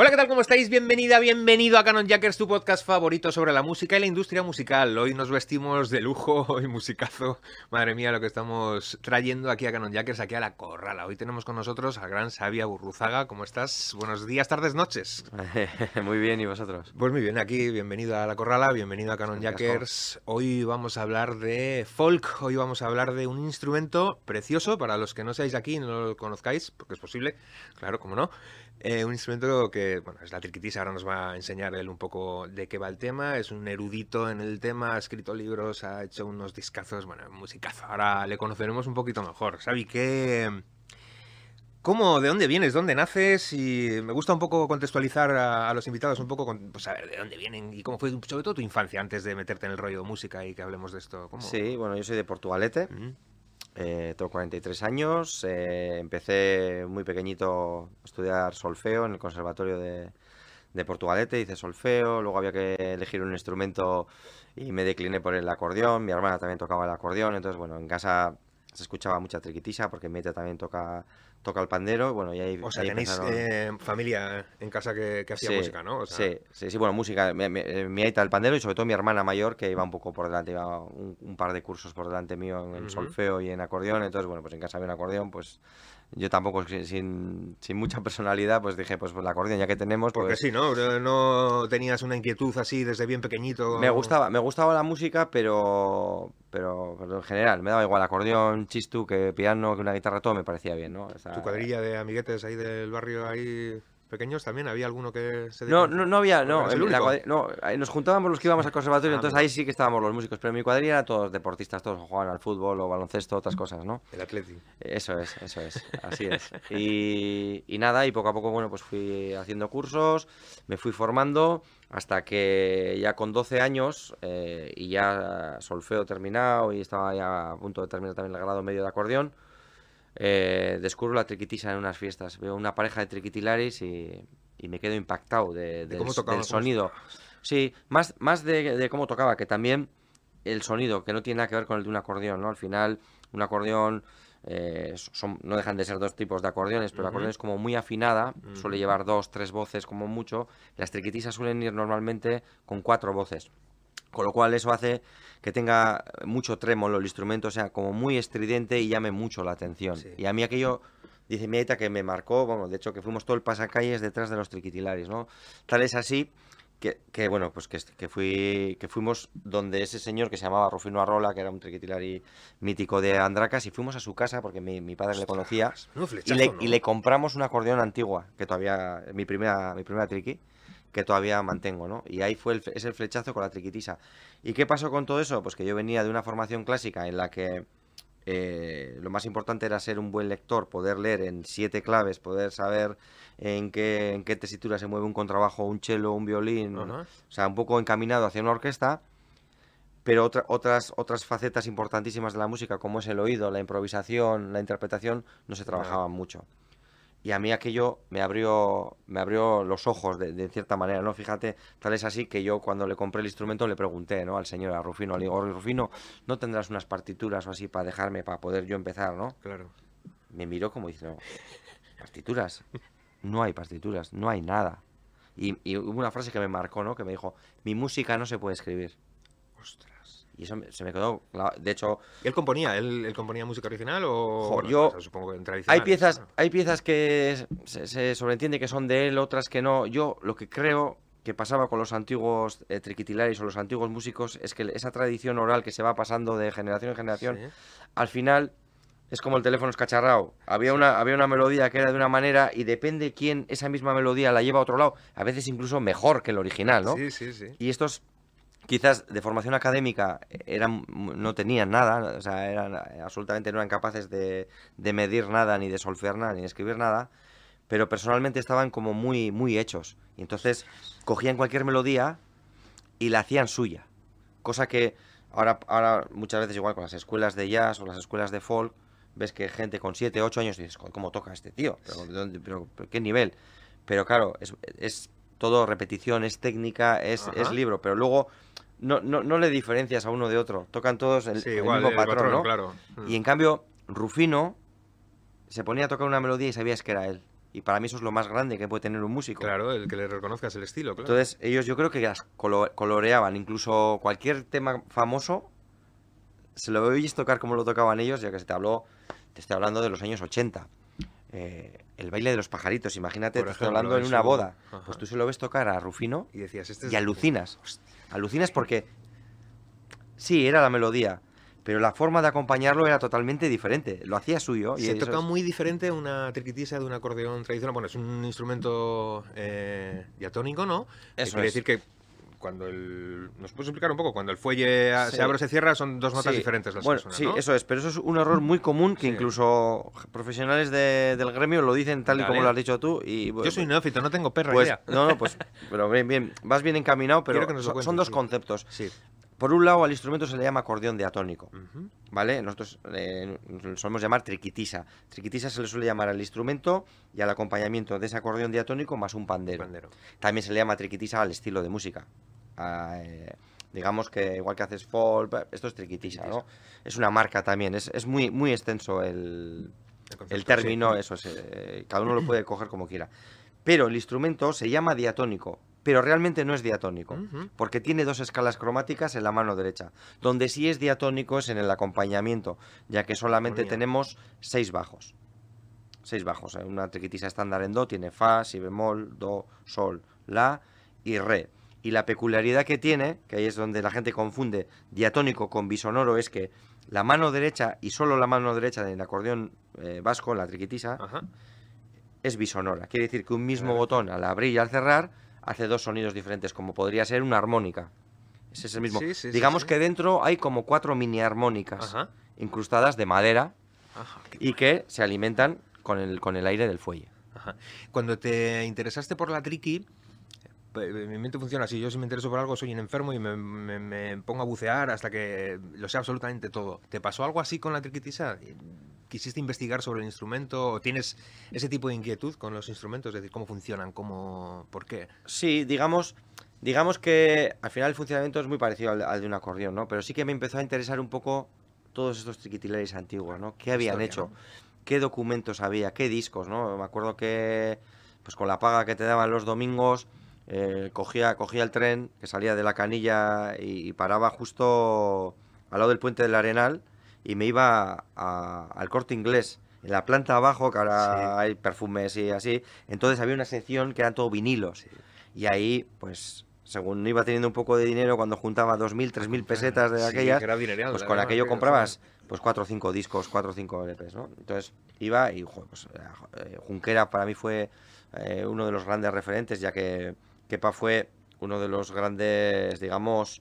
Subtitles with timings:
[0.00, 0.28] Hola, ¿qué tal?
[0.28, 0.70] ¿Cómo estáis?
[0.70, 4.96] Bienvenida, bienvenido a Canon Jackers, tu podcast favorito sobre la música y la industria musical.
[4.96, 7.38] Hoy nos vestimos de lujo y musicazo.
[7.68, 11.04] Madre mía, lo que estamos trayendo aquí a Canon Jackers, aquí a la Corrala.
[11.04, 13.26] Hoy tenemos con nosotros al gran Sabia Burruzaga.
[13.26, 13.94] ¿Cómo estás?
[13.94, 15.22] Buenos días, tardes, noches.
[16.02, 16.94] muy bien, ¿y vosotros?
[16.98, 20.18] Pues muy bien, aquí, bienvenido a la Corrala, bienvenido a Canon Jackers.
[20.24, 24.96] Hoy vamos a hablar de folk, hoy vamos a hablar de un instrumento precioso para
[24.96, 27.36] los que no seáis aquí y no lo conozcáis, porque es posible,
[27.78, 28.30] claro, como no.
[28.82, 31.98] Eh, un instrumento que, bueno, es la triquitisa, ahora nos va a enseñar él un
[31.98, 35.84] poco de qué va el tema, es un erudito en el tema, ha escrito libros,
[35.84, 39.60] ha hecho unos discazos, bueno, musicazo, ahora le conoceremos un poquito mejor.
[39.60, 40.62] ¿Sabi qué?
[41.82, 43.52] ¿Cómo, de dónde vienes, dónde naces?
[43.52, 47.10] Y me gusta un poco contextualizar a, los invitados un poco, con, pues a ver,
[47.10, 49.78] de dónde vienen y cómo fue, sobre todo tu infancia, antes de meterte en el
[49.78, 51.28] rollo de música y que hablemos de esto.
[51.28, 51.42] ¿Cómo?
[51.42, 52.88] Sí, bueno, yo soy de Portugalete.
[53.82, 60.10] Eh, tengo 43 años, eh, empecé muy pequeñito a estudiar solfeo en el Conservatorio de,
[60.74, 64.06] de, Portugalete, hice solfeo, luego había que elegir un instrumento
[64.54, 67.88] y me decliné por el acordeón, mi hermana también tocaba el acordeón, entonces bueno, en
[67.88, 68.36] casa
[68.74, 71.06] se escuchaba mucha triquitisa porque mi tía también toca
[71.42, 72.60] toca el pandero, bueno, y ahí...
[72.62, 76.06] O sea, tenéis eh, familia en casa que, hacía música, ¿no?
[76.06, 79.56] Sí, sí, sí, bueno, música, mi, mi, el pandero y sobre todo mi hermana mayor
[79.56, 82.90] que iba un poco por delante, iba un, par de cursos por delante mío en
[82.90, 85.60] solfeo y en acordeón, entonces, bueno, pues en casa había un acordeón, pues
[86.12, 90.12] yo tampoco sin, sin, mucha personalidad, pues dije, pues, pues la acordeón ya que tenemos.
[90.12, 90.74] Porque pues sí, ¿no?
[90.98, 93.78] No tenías una inquietud así desde bien pequeñito.
[93.78, 99.06] Me gustaba, me gustaba la música, pero, pero, en general, me daba igual acordeón, chistu,
[99.06, 101.08] que piano, que una guitarra, todo me parecía bien, ¿no?
[101.08, 103.80] tu cuadrilla de amiguetes ahí del barrio ahí
[104.10, 104.68] pequeños también?
[104.68, 106.66] ¿Había alguno que se No, no, no había, no,
[107.24, 110.12] no, nos juntábamos los que íbamos al conservatorio, ah, entonces ahí sí que estábamos los
[110.12, 113.56] músicos, pero en mi cuadrilla eran todos deportistas, todos jugaban al fútbol o baloncesto, otras
[113.56, 114.02] cosas, ¿no?
[114.12, 114.60] El Atlético.
[114.78, 116.50] Eso es, eso es, así es.
[116.68, 120.28] Y, y, nada, y poco a poco, bueno, pues fui haciendo cursos,
[120.66, 126.80] me fui formando, hasta que ya con 12 años eh, y ya solfeo terminado y
[126.80, 129.32] estaba ya a punto de terminar también el grado medio de acordeón,
[130.16, 132.38] eh, descubro la triquitisa en unas fiestas.
[132.38, 134.26] Veo una pareja de triquitilaris y,
[134.68, 136.92] me quedo impactado de, del, sonido.
[137.42, 139.88] Sí, más, más de, cómo tocaba, que también
[140.44, 142.48] el sonido, que no tiene nada que ver con el de un acordeón, ¿no?
[142.48, 142.98] Al final,
[143.32, 144.04] un acordeón
[144.44, 147.58] eh, son, no dejan de ser dos tipos de acordeones, pero el acordeón es como
[147.58, 150.48] muy afinada, suele llevar dos, tres voces como mucho.
[150.76, 153.50] Las triquitisas suelen ir normalmente con cuatro voces.
[154.10, 155.02] Con lo cual eso hace
[155.40, 159.96] que tenga mucho trémolo el instrumento, sea, como muy estridente y llame mucho la atención.
[160.16, 160.80] Y a mí aquello,
[161.28, 164.30] dice mi aita, que me marcó, bueno, de hecho que fuimos todo el pasacalles detrás
[164.30, 165.28] de los triquitilaris, ¿no?
[165.66, 166.30] Tal es así
[167.12, 171.02] que, bueno, pues que, que, fui, que fuimos donde ese señor que se llamaba Rufino
[171.02, 172.22] Arrola, que era un triquitilari
[172.60, 175.74] mítico de Andracas, y fuimos a su casa porque mi, padre le conocía,
[176.24, 180.40] y, le, y le compramos una acordeón antigua, que todavía, mi primera, mi primera triqui,
[180.92, 182.02] que todavía mantengo, ¿no?
[182.06, 183.98] Y ahí fue el, es el flechazo con la triquitisa.
[184.42, 185.42] ¿Y qué pasó con todo eso?
[185.42, 187.66] Pues que yo venía de una formación clásica en la que
[188.26, 192.52] eh, lo más importante era ser un buen lector, poder leer en siete claves, poder
[192.52, 192.98] saber
[193.38, 197.46] en qué, en qué tesitura se mueve un contrabajo, un cello, un violín, o sea,
[197.46, 199.00] un poco encaminado hacia una orquesta,
[200.04, 204.60] pero otras, otras facetas importantísimas de la música, como es el oído, la improvisación, la
[204.60, 206.44] interpretación, no se trabajaban mucho
[207.22, 211.12] y a mí aquello me abrió, me abrió los ojos de, cierta manera, ¿no?
[211.12, 214.38] Fíjate, tal es así que yo cuando le compré el instrumento le pregunté, ¿no?
[214.38, 215.90] Al señor, a Rufino, le digo, Rufino,
[216.26, 219.34] ¿no tendrás unas partituras o así para dejarme, para poder yo empezar, ¿no?
[219.42, 219.70] Claro.
[220.30, 221.18] Me miró como diciendo,
[221.98, 222.64] partituras,
[223.22, 224.82] no hay partituras, no hay nada.
[225.36, 226.94] Y, y hubo una frase que me marcó, ¿no?
[226.94, 228.96] Que me dijo, mi música no se puede escribir.
[229.60, 229.89] Ostras.
[230.40, 231.20] Y eso se me quedó.
[231.58, 231.98] De hecho.
[232.24, 232.74] él componía?
[232.78, 234.62] ¿Él, componía música original o.?
[234.66, 234.94] yo.
[234.98, 239.50] supongo que en Hay piezas, hay piezas que se, sobreentiende que son de él, otras
[239.50, 239.84] que no.
[239.86, 244.38] Yo lo que creo que pasaba con los antiguos eh, triquitilares o los antiguos músicos
[244.42, 247.38] es que esa tradición oral que se va pasando de generación en generación,
[247.94, 248.54] al final
[249.10, 250.32] es como el teléfono escacharrado.
[250.46, 253.92] Había una, había una melodía que era de una manera y depende quién esa misma
[253.92, 256.96] melodía la lleva a otro lado, a veces incluso mejor que el original, ¿no?
[256.96, 257.48] Sí, sí, sí.
[257.58, 258.02] Y estos
[258.70, 264.08] quizás de formación académica eran, no tenían nada, o sea, eran, absolutamente no eran capaces
[264.10, 264.46] de,
[264.76, 267.10] medir nada, ni de solfear nada, ni de escribir nada,
[267.66, 269.96] pero personalmente estaban como muy, muy hechos.
[270.16, 270.66] Y entonces
[271.04, 272.20] cogían cualquier melodía
[273.00, 273.86] y la hacían suya.
[274.42, 274.94] Cosa que
[275.32, 278.72] ahora, ahora muchas veces igual con las escuelas de jazz o las escuelas de folk,
[279.16, 281.80] ves que gente con 7, 8 años dices, ¿cómo toca este tío?
[282.44, 283.34] ¿Pero, qué nivel?
[283.84, 284.34] Pero claro,
[284.78, 285.10] es
[285.40, 288.28] todo repetición, es técnica, es, es libro, pero luego
[288.78, 290.66] no, no, no le diferencias a uno de otro.
[290.70, 292.42] Tocan todos el, mismo patrón, ¿no?
[292.42, 292.74] Claro.
[293.06, 294.54] Y en cambio, Rufino
[295.48, 297.22] se ponía a tocar una melodía y sabías que era él.
[297.54, 299.40] Y para mí eso es lo más grande que puede tener un músico.
[299.42, 301.10] Claro, el que le reconozcas el estilo, claro.
[301.10, 303.34] Entonces, ellos yo creo que las colo- coloreaban.
[303.34, 305.50] Incluso cualquier tema famoso,
[306.54, 308.84] se lo oyes tocar como lo tocaban ellos, ya que se te habló,
[309.32, 310.68] te estoy hablando de los años 80.
[311.32, 314.56] Eh, el baile de los pajaritos, imagínate, Por te estoy hablando en una boda.
[314.68, 314.82] Ajá.
[314.86, 316.92] Pues tú se lo ves tocar a Rufino y decías, este es...
[316.92, 317.58] y alucinas.
[318.10, 318.86] Alucinas porque
[320.16, 321.20] sí, era la melodía,
[321.62, 324.00] pero la forma de acompañarlo era totalmente diferente.
[324.04, 324.74] Lo hacía suyo.
[324.78, 327.72] Y Se toca es- muy diferente una triquitisa de un acordeón tradicional.
[327.72, 330.86] Bueno, es un instrumento eh, diatónico, ¿no?
[331.16, 331.54] Que Eso quiere es.
[331.54, 331.82] decir que
[332.40, 333.30] cuando el...
[333.38, 334.12] ¿Nos puedes explicar un poco?
[334.12, 335.16] Cuando el fuelle Sí.
[335.16, 337.24] se abre o se cierra son dos notas Sí, diferentes las bueno, que suenan, sí,
[337.26, 337.36] ¿no?
[337.36, 339.08] eso es, pero eso es un error muy común que Sí.
[339.08, 343.00] incluso profesionales de- del gremio lo dicen tal y como lo has dicho tú.
[343.04, 344.80] Y, Yo soy neófito, no tengo perra pues, idea.
[344.88, 345.38] No, no, pues,
[345.70, 347.46] pero bien, bien, vas bien encaminado, pero
[347.82, 348.66] son, dos conceptos.
[348.70, 348.90] Sí.
[349.38, 351.50] Por un lado, al instrumento se le llama acordeón diatónico.
[352.10, 352.42] ¿vale?
[352.42, 354.84] Nosotros eh, lo solemos llamar triquitisa.
[355.08, 356.84] Triquitisa se le suele llamar al instrumento
[357.14, 359.62] y al acompañamiento de ese acordeón diatónico más un pandero.
[359.64, 359.88] Pandero.
[360.18, 362.06] También se le llama triquitisa al estilo de música.
[362.60, 363.32] Eh,
[363.72, 366.44] digamos que igual que haces folk, esto es triquitisa, ¿no?
[366.84, 369.72] Es una marca también, es, es muy, muy extenso el,
[370.28, 371.00] El, término, sí.
[371.00, 373.08] eso es, eh, cada uno lo puede coger como quiera.
[373.62, 377.16] Pero el instrumento se llama diatónico, pero realmente no es diatónico,
[377.56, 379.92] porque tiene dos escalas cromáticas en la mano derecha.
[380.20, 382.58] Donde sí es diatónico es en el acompañamiento,
[382.88, 385.14] ya que solamente tenemos seis bajos.
[386.02, 386.56] Seis bajos.
[386.56, 386.64] ¿eh?
[386.64, 390.62] Una triquitisa estándar en do tiene fa, si bemol, do, sol, la
[391.04, 391.48] y re.
[391.82, 396.18] Y la peculiaridad que tiene, que ahí es donde la gente confunde diatónico con bisonoro,
[396.18, 396.50] es que
[396.88, 401.22] la mano derecha y solo la mano derecha del acordeón eh, vasco, la triquitisa, Ajá.
[402.22, 402.86] es bisonora.
[402.86, 405.10] Quiere decir que un mismo botón al abrir y al cerrar
[405.42, 407.90] hace dos sonidos diferentes, como podría ser una armónica.
[408.52, 408.98] Ese es el mismo.
[409.00, 409.68] Sí, sí, sí, Digamos sí.
[409.68, 412.10] que dentro hay como cuatro mini armónicas Ajá.
[412.36, 413.54] incrustadas de madera
[413.94, 414.20] Ajá.
[414.38, 417.08] Y que se alimentan con el, con el aire del fuelle.
[417.90, 419.86] Cuando te interesaste por la triqui,
[420.74, 421.80] mi mente funciona así.
[421.80, 424.44] Yo si me intereso por algo soy un enfermo y me, me- me pongo a
[424.44, 426.80] bucear hasta que lo sé absolutamente todo.
[426.88, 428.38] ¿Te pasó algo así con la triquitisa?
[429.08, 430.70] ¿Quisiste investigar sobre el instrumento?
[430.70, 431.16] ¿O tienes
[431.50, 433.10] ese tipo de inquietud con los instrumentos?
[433.10, 433.90] Es decir, ¿cómo funcionan?
[433.90, 435.08] ¿Cómo, ¿Por qué?
[435.26, 436.14] Sí, digamos,
[436.60, 439.88] digamos que al final el funcionamiento es muy parecido al, al de un acordeón, ¿no?
[439.88, 441.48] Pero sí que me empezó a interesar un poco
[441.92, 443.56] todos estos triquitileres antiguos, ¿no?
[443.58, 444.30] ¿Qué habían Historia, hecho?
[444.32, 444.36] ¿no?
[444.84, 445.92] ¿Qué documentos había?
[445.92, 446.78] ¿Qué discos, no?
[446.78, 447.80] Me acuerdo que,
[448.22, 450.06] pues con la paga que te daban los domingos,
[450.52, 455.34] eh, cogía, cogía el tren que salía de la canilla y, y paraba justo
[455.70, 456.82] al lado del puente del Arenal
[457.24, 459.60] y me iba a- al corte inglés.
[459.82, 461.20] En la planta abajo, que ahora Sí.
[461.38, 464.84] hay perfumes y así, entonces había una sección que eran todo vinilos.
[465.34, 469.90] Y ahí, pues, según iba teniendo un poco de dinero, cuando juntaba 2.000, 3.000 pesetas
[469.92, 473.50] de Sí, aquellas, dineral, pues con aquello que- comprabas pues 4 o 5 discos, 4
[473.50, 474.28] o 5 LPs, ¿no?
[474.38, 475.88] Entonces iba y, pues,
[476.36, 477.70] eh, Junquera para mí fue
[478.12, 480.14] eh, uno de los grandes referentes, ya que
[480.50, 481.08] Kepa fue
[481.40, 483.40] uno de los grandes, digamos...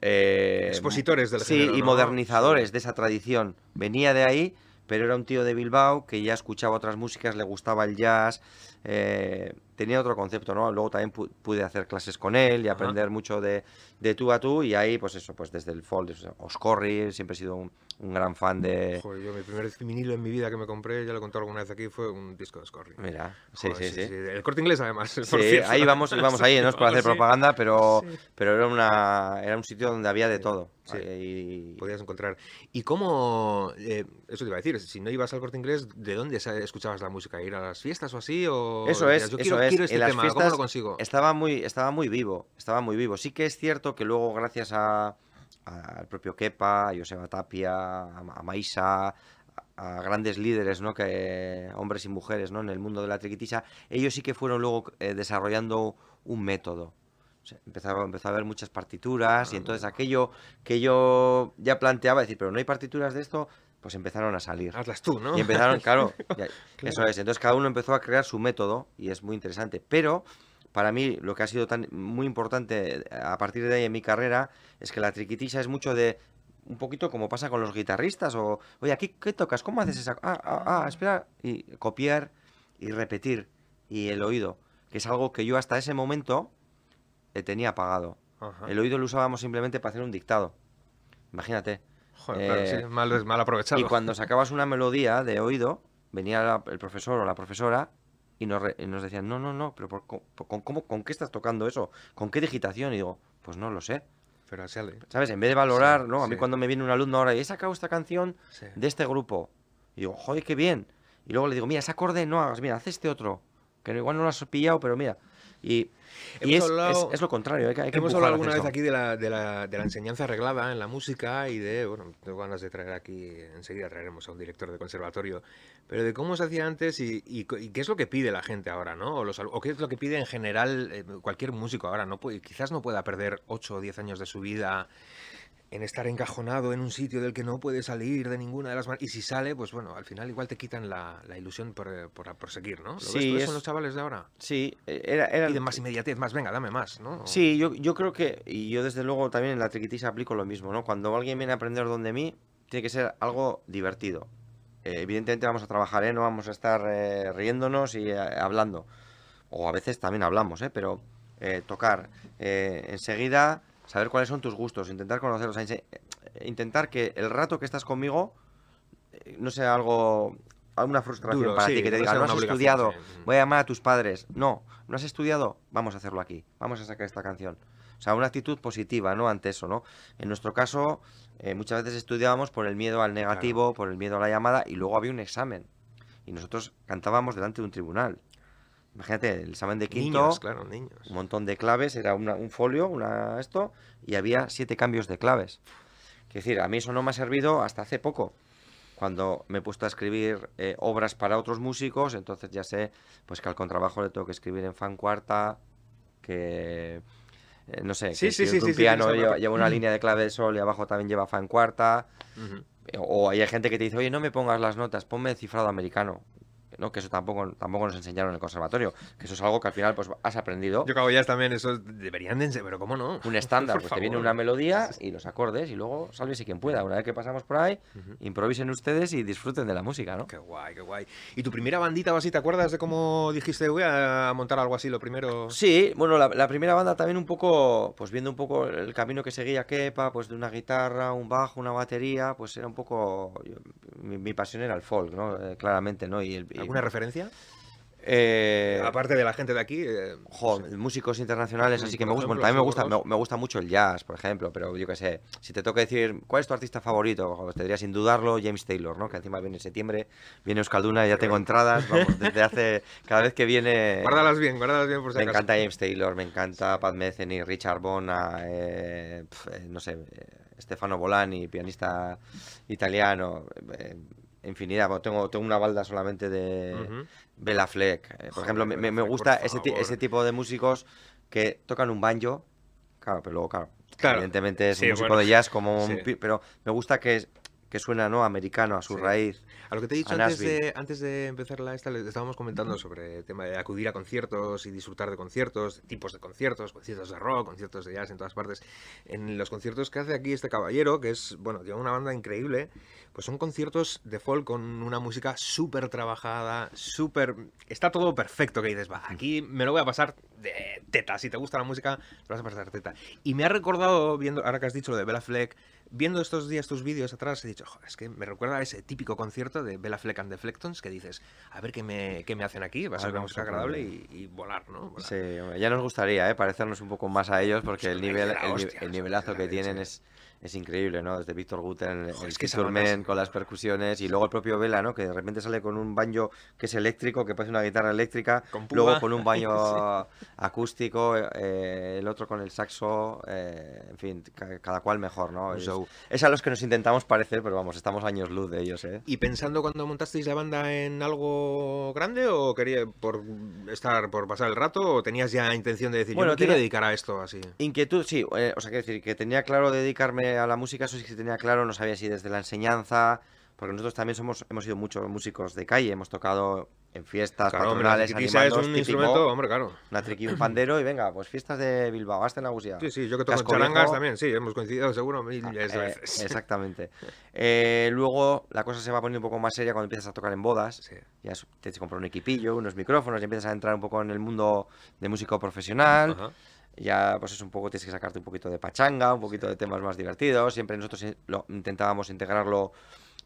[0.00, 1.86] eh, Expositores del Sí, género, y ¿no?
[1.86, 3.54] modernizadores de esa tradición.
[3.74, 4.54] Venía de ahí,
[4.86, 8.42] pero era un tío de Bilbao que ya escuchaba otras músicas, le gustaba el jazz,
[8.84, 10.70] eh, tenía otro concepto, ¿no?
[10.72, 12.74] Luego también pu- pude hacer clases con él y Ajá.
[12.74, 13.64] aprender mucho de,
[14.00, 17.38] de tú a tú, y ahí, pues eso, pues desde el sea, Oscorri, siempre he
[17.38, 17.70] sido un,
[18.00, 19.00] un gran fan de...
[19.02, 21.40] Joder, yo mi primer vinilo en mi vida que me compré, ya lo he contado
[21.42, 22.94] alguna vez aquí, fue un disco de Scorri.
[22.98, 24.12] Mira, sí, Joder, sí, sí.
[24.14, 25.10] El corte inglés, además.
[25.10, 28.02] Sí, por ahí vamos, íbamos ahí, no es por hacer propaganda, pero,
[28.34, 30.70] pero era, una, era un sitio donde había de todo.
[30.84, 30.98] sí.
[30.98, 32.36] Y- Podías encontrar.
[32.72, 33.72] ¿Y cómo.?
[33.78, 37.00] eh, eso te iba a decir, si no ibas al corte inglés, ¿de dónde escuchabas
[37.00, 37.40] la música?
[37.42, 38.46] ¿Ir a las fiestas o así?
[38.48, 39.68] O Eso es, yo eso quiero, es.
[39.68, 40.96] quiero este en las tema, ¿cómo fiestas lo consigo?
[40.98, 43.16] estaba muy, estaba muy vivo, estaba muy vivo.
[43.16, 45.16] Sí que es cierto que luego, gracias a-
[45.64, 49.14] al propio Kepa, a Joseba Tapia, a, Maisa,
[49.76, 50.92] a, grandes líderes, ¿no?
[50.94, 52.60] Que, hombres y mujeres, ¿no?
[52.60, 56.92] En el mundo de la triquitisa, ellos sí que fueron luego eh, desarrollando un método.
[57.42, 60.30] O sea, empezó a haber muchas partituras y entonces aquello
[60.62, 63.48] que yo ya planteaba, decir, pero no hay partituras de esto,
[63.82, 64.74] pues empezaron a salir.
[64.74, 65.36] Hazlas tú, ¿no?
[65.36, 66.52] Y empezaron, claro, ya- Claro.
[66.82, 67.18] eso es.
[67.18, 69.82] Entonces cada uno empezó a crear su método y es muy interesante.
[69.86, 70.24] Pero
[70.74, 74.02] para mí lo que ha sido tan muy importante a partir de ahí en mi
[74.02, 74.50] carrera
[74.80, 76.18] es que la triquitisa es mucho de
[76.66, 80.16] un poquito como pasa con los guitarristas o oye aquí qué tocas cómo haces esa
[80.22, 82.32] ah, ah, ah, espera y copiar
[82.80, 83.48] y repetir
[83.88, 84.58] y el oído
[84.90, 86.50] que es algo que yo hasta ese momento
[87.34, 88.18] le tenía apagado.
[88.40, 88.66] Ajá.
[88.68, 90.54] el oído lo usábamos simplemente para hacer un dictado.
[91.32, 91.80] Imagínate.
[92.16, 93.80] Joder, claro, eh, mal, mal aprovechado.
[93.80, 97.90] y cuando sacabas una melodía de oído, venía la- el profesor o la profesora
[98.44, 100.82] y nos, re- y nos decían, no, no, no, pero por, co- por- con, cómo-
[100.84, 101.90] ¿con qué estás tocando eso?
[102.14, 102.92] ¿Con qué digitación?
[102.92, 104.02] Y digo, pues no lo sé.
[104.48, 104.98] Pero sale.
[105.08, 105.30] ¿Sabes?
[105.30, 106.22] En vez de valorar, Sí, ¿no?
[106.22, 106.38] A mí sí.
[106.38, 108.66] cuando me viene un alumno ahora y he sacado esta canción Sí.
[108.74, 109.50] de este grupo,
[109.96, 110.86] y digo, joder, qué bien.
[111.26, 113.40] Y luego le digo, mira, ese acorde no hagas, mira, haz este otro,
[113.82, 115.16] que igual no lo has pillado, pero mira.
[115.64, 115.90] Y,
[116.42, 116.64] y es,
[117.12, 117.68] es, lo contrario.
[117.68, 119.84] Hay que, hay que hemos hablado alguna vez aquí de la, de, la, de la,
[119.84, 124.28] enseñanza arreglada en la música y de, bueno, tengo ganas de traer aquí, enseguida traeremos
[124.28, 125.42] a un director de conservatorio,
[125.88, 128.68] pero de cómo se hacía antes y, y, qué es lo que pide la gente
[128.68, 129.16] ahora, ¿no?
[129.16, 132.04] O, los, o, qué es lo que pide en general eh, cualquier músico ahora.
[132.04, 134.88] no puede, Quizás no pueda perder 8 o 10 años de su vida
[135.74, 138.86] en estar encajonado en un sitio del que no puede salir de ninguna de las
[138.86, 139.02] maneras.
[139.02, 142.08] Y si sale, pues bueno, al final igual te quitan la, la ilusión por, eh,
[142.08, 142.94] por, por, seguir, ¿no?
[142.94, 144.26] ¿Lo sí, ves son los chavales de ahora?
[144.38, 145.26] Sí, eh, era...
[145.26, 145.48] era...
[145.48, 147.26] Piden más inmediatez, más, venga, dame más, ¿no?
[147.26, 150.44] Sí, yo, yo creo que, y yo desde luego también en la triquitisa aplico lo
[150.44, 150.84] mismo, ¿no?
[150.84, 152.36] Cuando alguien viene a aprender donde mí,
[152.68, 154.28] tiene que ser algo divertido.
[154.84, 156.12] Eh, evidentemente vamos a trabajar, ¿eh?
[156.12, 158.86] No vamos a estar eh, riéndonos y eh, hablando.
[159.50, 160.70] O a veces también hablamos, ¿eh?
[160.70, 161.00] Pero
[161.66, 165.56] tocar enseguida saber cuáles son tus gustos, intentar conocerlos,
[166.44, 168.34] intentar que el rato que estás conmigo
[169.12, 170.36] eh, no sea algo
[170.76, 172.92] alguna frustración para ti que te diga no has estudiado
[173.24, 176.80] voy a llamar a tus padres no no has estudiado vamos a hacerlo aquí vamos
[176.80, 177.56] a sacar esta canción.
[177.96, 179.84] O sea una actitud positiva no ante eso no
[180.18, 181.00] en nuestro caso
[181.38, 184.64] eh, muchas veces estudiábamos por el miedo al negativo por el miedo a la llamada
[184.66, 185.66] y luego había un examen
[186.26, 188.18] y nosotros cantábamos delante de un tribunal
[188.94, 190.92] Imagínate, el examen de quinto, claro, niños.
[191.08, 193.72] un montón de claves, era un folio, una esto,
[194.06, 195.60] y había siete cambios de claves.
[196.34, 198.34] Es decir, a mí eso no me ha servido hasta hace poco.
[198.96, 202.90] Cuando me he puesto a escribir eh, obras para otros músicos, entonces ya sé
[203.26, 205.58] pues que al contrabajo le tengo que escribir en fan cuarta,
[206.22, 207.02] que
[207.68, 210.56] eh, no sé, sí, que sí, un piano lleva, una línea de clave de sol
[210.56, 212.08] y abajo también lleva fan cuarta.
[212.98, 216.22] O hay gente que te dice, oye, no me pongas las notas, ponme cifrado americano.
[216.78, 216.92] ¿No?
[216.92, 219.74] que eso tampoco, tampoco nos enseñaron en el conservatorio, que eso es algo que al
[219.74, 220.84] final pues has aprendido.
[220.86, 223.20] Yo ya también, eso deberían de pero ¿cómo no?
[223.24, 226.82] Un estándar, pues te viene una melodía y los acordes y luego y quien pueda.
[226.84, 227.78] Una vez que pasamos por ahí,
[228.20, 230.26] improvisen ustedes y disfruten de la música, ¿no?
[230.26, 231.06] Qué guay, qué guay.
[231.36, 234.74] ¿Y tu primera bandita o así, te acuerdas de cómo dijiste, voy a montar algo
[234.74, 235.50] así lo primero?
[235.50, 239.30] Sí, bueno, la, primera banda también un poco, pues viendo un poco el camino que
[239.30, 243.32] seguía Kepa, pues de una guitarra, un bajo, una batería, pues era un poco,
[244.04, 245.36] mi, pasión era el folk, ¿no?
[245.36, 246.22] Eh, claramente, ¿no?
[246.22, 247.30] Y, el, ¿Alguna referencia?
[248.06, 249.82] Eh, Aparte de la gente de aquí.
[249.86, 250.16] Eh,
[250.76, 252.28] músicos internacionales, así que me gusta.
[252.28, 255.20] también me gusta, me, gusta mucho el jazz, por ejemplo, pero yo qué sé.
[255.40, 257.34] Si te toca decir, ¿cuál es tu artista favorito?
[257.40, 259.08] Pues te diría sin dudarlo James Taylor, ¿no?
[259.08, 260.06] Que encima viene en septiembre,
[260.44, 261.88] viene Euskalduna ya tengo entradas.
[261.88, 262.82] Vamos, desde hace.
[263.06, 264.00] Cada vez que viene.
[264.02, 267.80] Guárdalas bien, guárdalas bien por si Me encanta James Taylor, me encanta Pat Metheny, Richard
[267.80, 269.24] Bona, eh,
[269.68, 269.98] no sé,
[270.58, 272.18] Stefano Bolani, pianista
[272.68, 273.46] italiano
[274.48, 275.00] infinidad.
[275.00, 277.06] tengo, tengo una balda solamente de
[277.36, 278.16] Bela Fleck.
[278.18, 280.86] Eh, por ejemplo, me, me gusta ese, ese, tipo de músicos
[281.30, 282.44] que tocan un banjo.
[283.00, 286.00] Claro, pero luego, claro, evidentemente es un músico de jazz como un...
[286.18, 287.26] Pero me gusta que,
[287.68, 288.24] que suena, ¿no?
[288.24, 289.42] Americano, a su raíz.
[289.70, 292.36] A lo que te he dicho antes de, antes de empezar la esta, le estábamos
[292.36, 296.72] comentando sobre el tema de acudir a conciertos y disfrutar de conciertos, tipos de conciertos,
[296.72, 298.62] conciertos de rock, conciertos de jazz en todas partes.
[299.06, 302.70] En los conciertos que hace aquí este caballero, que es, bueno, tiene una banda increíble,
[303.12, 307.34] pues son conciertos de folk con una música súper trabajada, súper...
[307.68, 311.18] Está todo perfecto que dices, va, aquí me lo voy a pasar de teta.
[311.18, 312.94] Si te gusta la música, te vas a pasar teta.
[313.22, 315.56] Y me ha recordado, viendo, ahora que has dicho lo de Bella Fleck,
[315.96, 319.16] viendo estos días tus vídeos atrás, he dicho, es que me recuerda a ese típico
[319.16, 321.22] concierto de Bella Fleck and the Flectons que dices,
[321.52, 324.26] a ver qué me, qué me hacen aquí, va a ser una música agradable y,
[324.26, 324.94] volar, ¿no?
[324.98, 325.16] Sí,
[325.58, 326.34] ya nos gustaría, ¿eh?
[326.34, 328.34] parecernos un poco más a ellos porque el, nivel,
[328.80, 330.02] el, nivelazo que tienen es
[330.44, 331.18] es increíble, ¿no?
[331.18, 334.94] Desde Víctor Guten, el, el con las percusiones y luego el propio Vela, ¿no?
[334.94, 338.44] Que de repente sale con un baño que es eléctrico, que parece una guitarra eléctrica,
[338.70, 344.24] luego con un baño acústico, eh, el otro con el saxo, eh, en fin,
[344.60, 345.54] cada cual mejor, ¿no?
[345.54, 345.66] Es,
[346.22, 349.02] a los que nos intentamos parecer, pero vamos, estamos años luz de ellos, ¿eh?
[349.06, 353.22] ¿Y pensando cuando montasteis la banda en algo grande o quería por
[353.70, 356.84] estar, por pasar el rato o tenías ya intención de decir, bueno, yo quiero dedicar
[356.84, 357.40] a esto así?
[357.58, 360.98] Inquietud, sí, eh, o sea, quiero decir que tenía claro dedicarme a la música, eso
[360.98, 363.20] sí que tenía claro, no sabía si desde la enseñanza,
[363.56, 368.10] porque nosotros también somos, hemos sido muchos músicos de calle, hemos tocado en fiestas patronales,
[368.10, 369.72] es un instrumento, hombre, claro.
[369.90, 372.78] Una triqui, un pandero y venga, pues fiestas de Bilbao, hasta en Agusia.
[372.80, 375.68] Sí, sí, yo que toco en charangas también, sí, hemos coincidido seguro mil ah, eh,
[375.68, 376.20] veces.
[376.22, 376.90] Exactamente.
[377.32, 380.32] Eh, luego la cosa se va poniendo un poco más seria cuando empiezas a tocar
[380.32, 380.80] en bodas.
[381.22, 384.18] Ya te compras un equipillo, unos micrófonos, y empiezas a entrar un poco en el
[384.18, 384.68] mundo
[385.00, 386.12] de músico profesional.
[386.12, 386.32] Ajá
[386.76, 389.56] ya pues es un poco, tienes que sacarte un poquito de pachanga, un poquito de
[389.56, 392.72] temas más divertidos, siempre nosotros lo, intentábamos integrarlo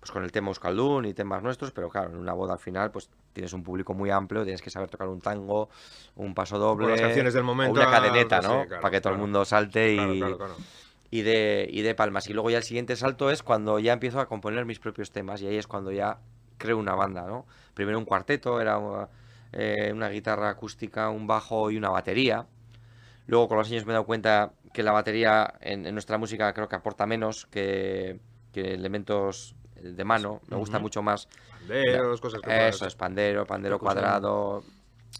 [0.00, 2.90] pues con el tema Euskaldun y temas nuestros, pero claro, en una boda al final
[2.90, 5.68] pues tienes un público muy amplio, tienes que saber tocar un tango,
[6.16, 8.64] un paso doble, las canciones del momento, una cadeneta, ¿no?
[8.68, 10.22] Para que todo el mundo salte y,
[11.10, 12.28] y, de, y de palmas.
[12.28, 15.42] Y luego ya el siguiente salto es cuando ya empiezo a componer mis propios temas
[15.42, 16.18] y ahí es cuando ya
[16.58, 17.46] creo una banda, ¿no?
[17.74, 18.78] Primero un cuarteto, era
[19.52, 22.46] eh, una guitarra acústica, un bajo y una batería.
[23.26, 26.68] Luego con los años me he dado cuenta que la batería en, nuestra música creo
[26.68, 28.20] que aporta menos que,
[28.54, 30.40] elementos de mano.
[30.48, 31.28] Me gusta mucho más.
[31.58, 34.62] Panderos, cosas Eso es, pandero, pandero cuadrado,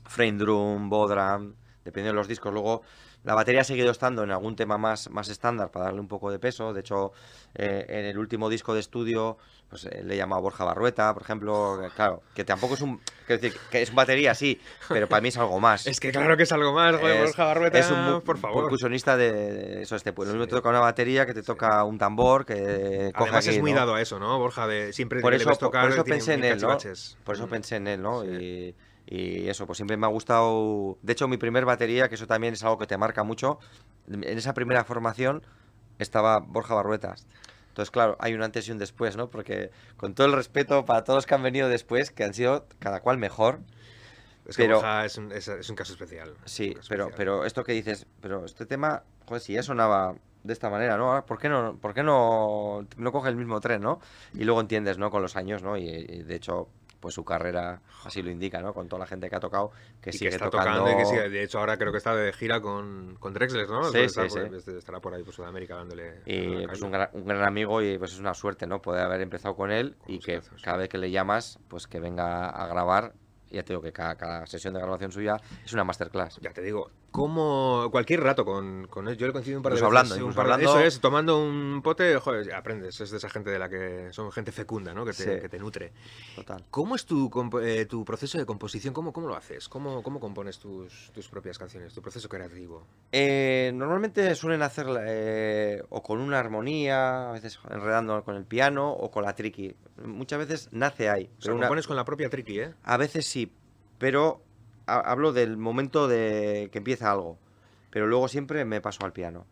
[0.06, 2.52] frame drum, bodram, dependiendo de los discos.
[2.52, 2.82] Luego
[3.24, 6.30] la batería ha seguido estando en algún tema más, más estándar para darle un poco
[6.30, 6.72] de peso.
[6.72, 7.12] De hecho,
[7.54, 9.38] eh, en el último disco de estudio
[9.68, 11.80] pues, eh, le he llamado Borja Barrueta, por ejemplo.
[11.94, 13.00] claro, que tampoco es un.
[13.26, 15.86] decir, que es batería, sí, pero para mí es algo más.
[15.86, 17.78] es que claro que es algo más, Borja Barrueta.
[17.78, 18.64] Es un por favor.
[18.64, 21.98] percusionista de, eso, este pues Lo mismo te toca una batería que te toca un
[21.98, 24.66] tambor, que Además es muy dado a eso, ¿no, Borja?
[24.66, 26.78] De siempre por eso, tocar, por eso pensé en él, ¿no?
[27.24, 28.24] Por eso pensé en él, ¿no?
[28.24, 28.74] Y
[29.10, 30.98] y eso, pues siempre me ha gustado.
[31.00, 33.58] De hecho, mi primer batería, que eso también es algo que te marca mucho,
[34.06, 35.42] en esa primera formación
[35.98, 37.26] estaba Borja Barruetas.
[37.78, 39.30] Entonces, claro, hay un antes y un después, ¿no?
[39.30, 42.66] Porque con todo el respeto para todos los que han venido después, que han sido
[42.80, 43.60] cada cual mejor.
[44.48, 45.28] Es que Borja es un,
[45.76, 46.34] caso especial.
[46.44, 50.70] Sí, pero, pero esto que dices, pero este tema, joder, si ya sonaba de esta
[50.70, 51.24] manera, ¿no?
[51.24, 54.00] ¿Por qué no, por qué no, no coge el mismo tren, ¿no?
[54.34, 55.12] Y luego entiendes, ¿no?
[55.12, 55.76] Con los años, ¿no?
[55.76, 56.68] y de hecho,
[57.00, 58.72] pues su carrera así lo indica, ¿no?
[58.72, 60.90] Con toda la gente que ha tocado, que sigue está tocando.
[60.90, 61.28] y que sigue.
[61.28, 63.84] De hecho, ahora creo que está de gira con, con Drexler, ¿no?
[63.84, 64.70] Sí, sí, sí.
[64.76, 66.22] estará por ahí por Sudamérica dándole.
[66.26, 68.80] Y pues un gran, un gran, amigo y pues es una suerte, ¿no?
[68.80, 72.48] Poder haber empezado con él y que cada vez que le llamas, pues que venga
[72.48, 73.14] a grabar
[73.50, 76.38] ya te digo que cada, sesión de grabación suya es una masterclass.
[76.40, 79.80] Ya te digo, como cualquier rato con, con él, yo le coincido un par de
[79.80, 79.86] veces.
[79.86, 80.70] Hablando, hablando.
[80.70, 84.30] Eso es, tomando un pote, joder, aprendes, es de esa gente de la que son
[84.30, 85.04] gente fecunda, ¿no?
[85.04, 85.92] Que te, que te nutre.
[86.36, 86.64] Total.
[86.70, 87.30] ¿Cómo es tu,
[87.62, 88.92] eh, tu proceso de composición?
[88.92, 89.68] ¿Cómo, cómo lo haces?
[89.68, 92.86] ¿Cómo, cómo compones tus, tus propias canciones, tu proceso creativo?
[93.12, 98.92] Eh, normalmente suelen hacerla eh, o con una armonía, a veces enredando con el piano
[98.92, 99.74] o con la tricky.
[100.04, 101.30] Muchas veces nace ahí.
[101.40, 102.74] Pero o compones con la propia tricky, ¿eh?
[102.84, 103.50] A veces sí,
[103.98, 104.42] pero
[104.88, 107.38] hablo del momento de que empieza algo,
[107.90, 109.46] pero luego siempre me paso al piano.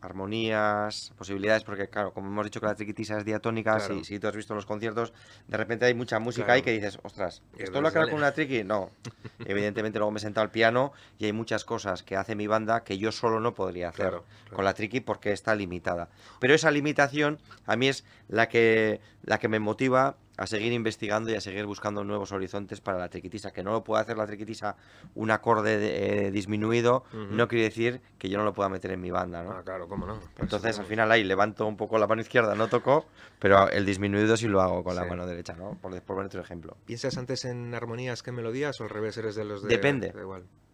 [0.00, 4.36] Armonías, posibilidades, porque claro, como hemos dicho que la triquitisa es diatónica, si, tú has
[4.36, 5.12] visto los conciertos,
[5.48, 8.62] de repente hay mucha música ahí que dices, ostras, ¿esto lo acabo con una triqui?
[8.62, 8.90] No.
[9.40, 12.84] Evidentemente luego me he sentado al piano y hay muchas cosas que hace mi banda
[12.84, 14.20] que yo solo no podría hacer
[14.52, 16.08] con la triqui porque está limitada.
[16.38, 21.30] Pero esa limitación a mí es la que, la que me motiva a seguir investigando
[21.30, 23.50] y a seguir buscando nuevos horizontes para la triquitisa.
[23.50, 24.76] Que no lo pueda hacer la triquitisa
[25.14, 29.10] un acorde eh, disminuido, no quiere decir que yo no lo pueda meter en mi
[29.10, 29.50] banda, ¿no?
[29.50, 30.20] Ah, claro, cómo no.
[30.38, 33.06] Entonces, al final ahí levanto un poco la mano izquierda, no toco,
[33.38, 35.76] pero el disminuido sí lo hago con la mano derecha, ¿no?
[35.82, 36.76] Por, por poner otro ejemplo.
[36.86, 39.68] ¿Piensas antes en armonías que en melodías o al revés eres de los de...?
[39.68, 40.14] Depende.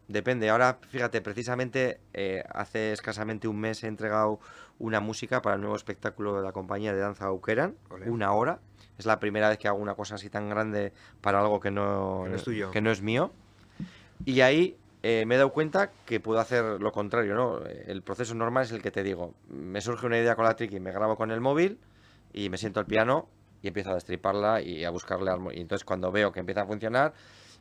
[0.09, 0.51] Depende.
[0.51, 4.39] Ahora, fíjate, precisamente eh, hace escasamente un mes he entregado
[4.79, 8.61] una música para el nuevo espectáculo de la compañía de danza Aukeran, una hora
[8.99, 12.25] es la primera vez que hago una cosa así tan grande para algo que no,
[12.73, 13.33] que no, es, mío.
[14.25, 17.61] Y ahí eh, me he dado cuenta que puedo hacer lo contrario, ¿no?
[17.65, 19.35] El proceso normal es el que te digo.
[19.49, 21.79] Me surge una idea con la trick y me grabo con el móvil
[22.33, 23.29] y me siento al piano
[23.63, 27.15] y empiezo a destriparla y a buscarle Y entonces cuando veo que empieza a funcionar,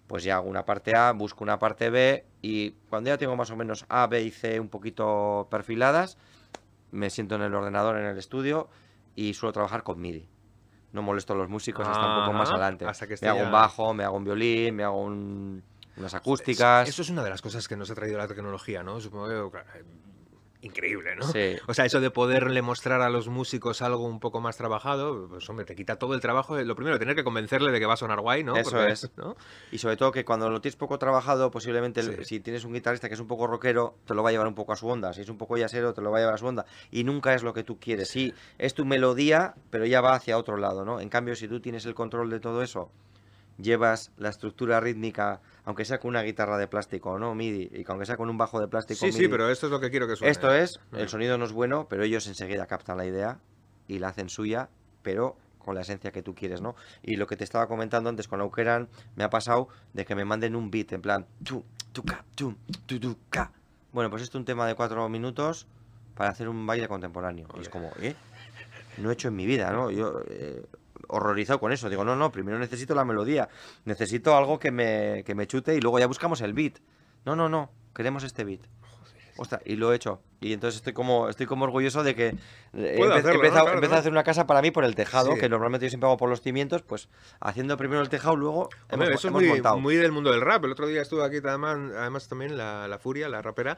[0.05, 3.49] pues ya hago una parte A, busco una parte B y cuando ya tengo más
[3.49, 6.17] o menos A, B y C un poquito perfiladas,
[6.91, 8.69] me siento en el ordenador, en el estudio
[9.15, 10.27] y suelo trabajar con MIDI
[10.93, 12.85] no molesto a los músicos hasta un poco más adelante.
[13.21, 16.87] me hago un bajo, me hago un violín, me hago unas acústicas.
[16.87, 19.01] Eso es una de las cosas que nos ha traído la tecnología, ¿no?
[19.01, 19.59] Supongo que
[20.63, 21.23] increíble, ¿no?
[21.23, 21.57] Sí.
[21.67, 25.49] O sea, eso de poderle mostrar a los músicos algo un poco más trabajado, pues
[25.49, 26.59] hombre, te quita todo el trabajo.
[26.61, 28.55] Lo primero, tener que convencerle de que va a sonar guay, ¿no?
[28.55, 29.11] Eso es.
[29.71, 33.15] Y sobre todo que cuando lo tienes poco trabajado, posiblemente si tienes un guitarrista que
[33.15, 35.13] es un poco rockero, te lo va a llevar un poco a su onda.
[35.13, 36.65] Si es un poco yacero, te lo va a llevar a su onda.
[36.91, 38.09] Y nunca es lo que tú quieres.
[38.09, 41.01] Sí, es tu melodía, pero ya va hacia otro lado, ¿no?
[41.01, 42.89] En cambio, si tú tienes el control de todo eso,
[43.57, 47.35] llevas la estructura rítmica aunque sea con una guitarra de plástico, ¿no?
[47.35, 48.99] MIDI, y aunque sea con un bajo de plástico.
[48.99, 50.31] Sí, sí, pero esto es lo que quiero que suene.
[50.31, 53.39] Esto es, el sonido no es bueno, pero ellos enseguida captan la idea
[53.87, 54.69] y la hacen suya,
[55.01, 56.75] pero con la esencia que tú quieres, ¿no?
[57.01, 60.25] Y lo que te estaba comentando antes con Aukeran, me ha pasado de que me
[60.25, 63.17] manden un beat en plan tu, tu, ka, tu, tu, tu.
[63.93, 65.67] Bueno, pues esto es un tema de cuatro minutos
[66.15, 67.47] para hacer un baile contemporáneo.
[67.57, 68.15] Y es como, ¿eh?
[68.97, 69.89] No he hecho en mi vida, ¿no?
[69.89, 70.63] Yo, eh,
[71.13, 71.89] horrorizado con eso.
[71.89, 73.49] Digo, no, no, primero necesito la melodía,
[73.85, 76.79] necesito algo que me, que me chute y luego ya buscamos el beat.
[77.25, 78.61] No, no, no, queremos este beat.
[79.37, 80.21] Ostras, y lo he hecho.
[80.41, 82.35] Y entonces estoy como, estoy como orgulloso de que eh,
[82.73, 83.63] he Puedo empe- hacerlo, empezado, ¿no?
[83.63, 83.95] Claro, empezado ¿no?
[83.95, 85.39] a hacer una casa para mí por el tejado, Sí.
[85.39, 87.07] que normalmente yo siempre hago por los cimientos, pues
[87.39, 89.79] haciendo primero el tejado, luego Hombre, hemos, eso es muy, montado.
[89.79, 90.65] muy del mundo del rap.
[90.65, 93.77] El otro día estuve aquí, además, además también la, la Furia, la rapera,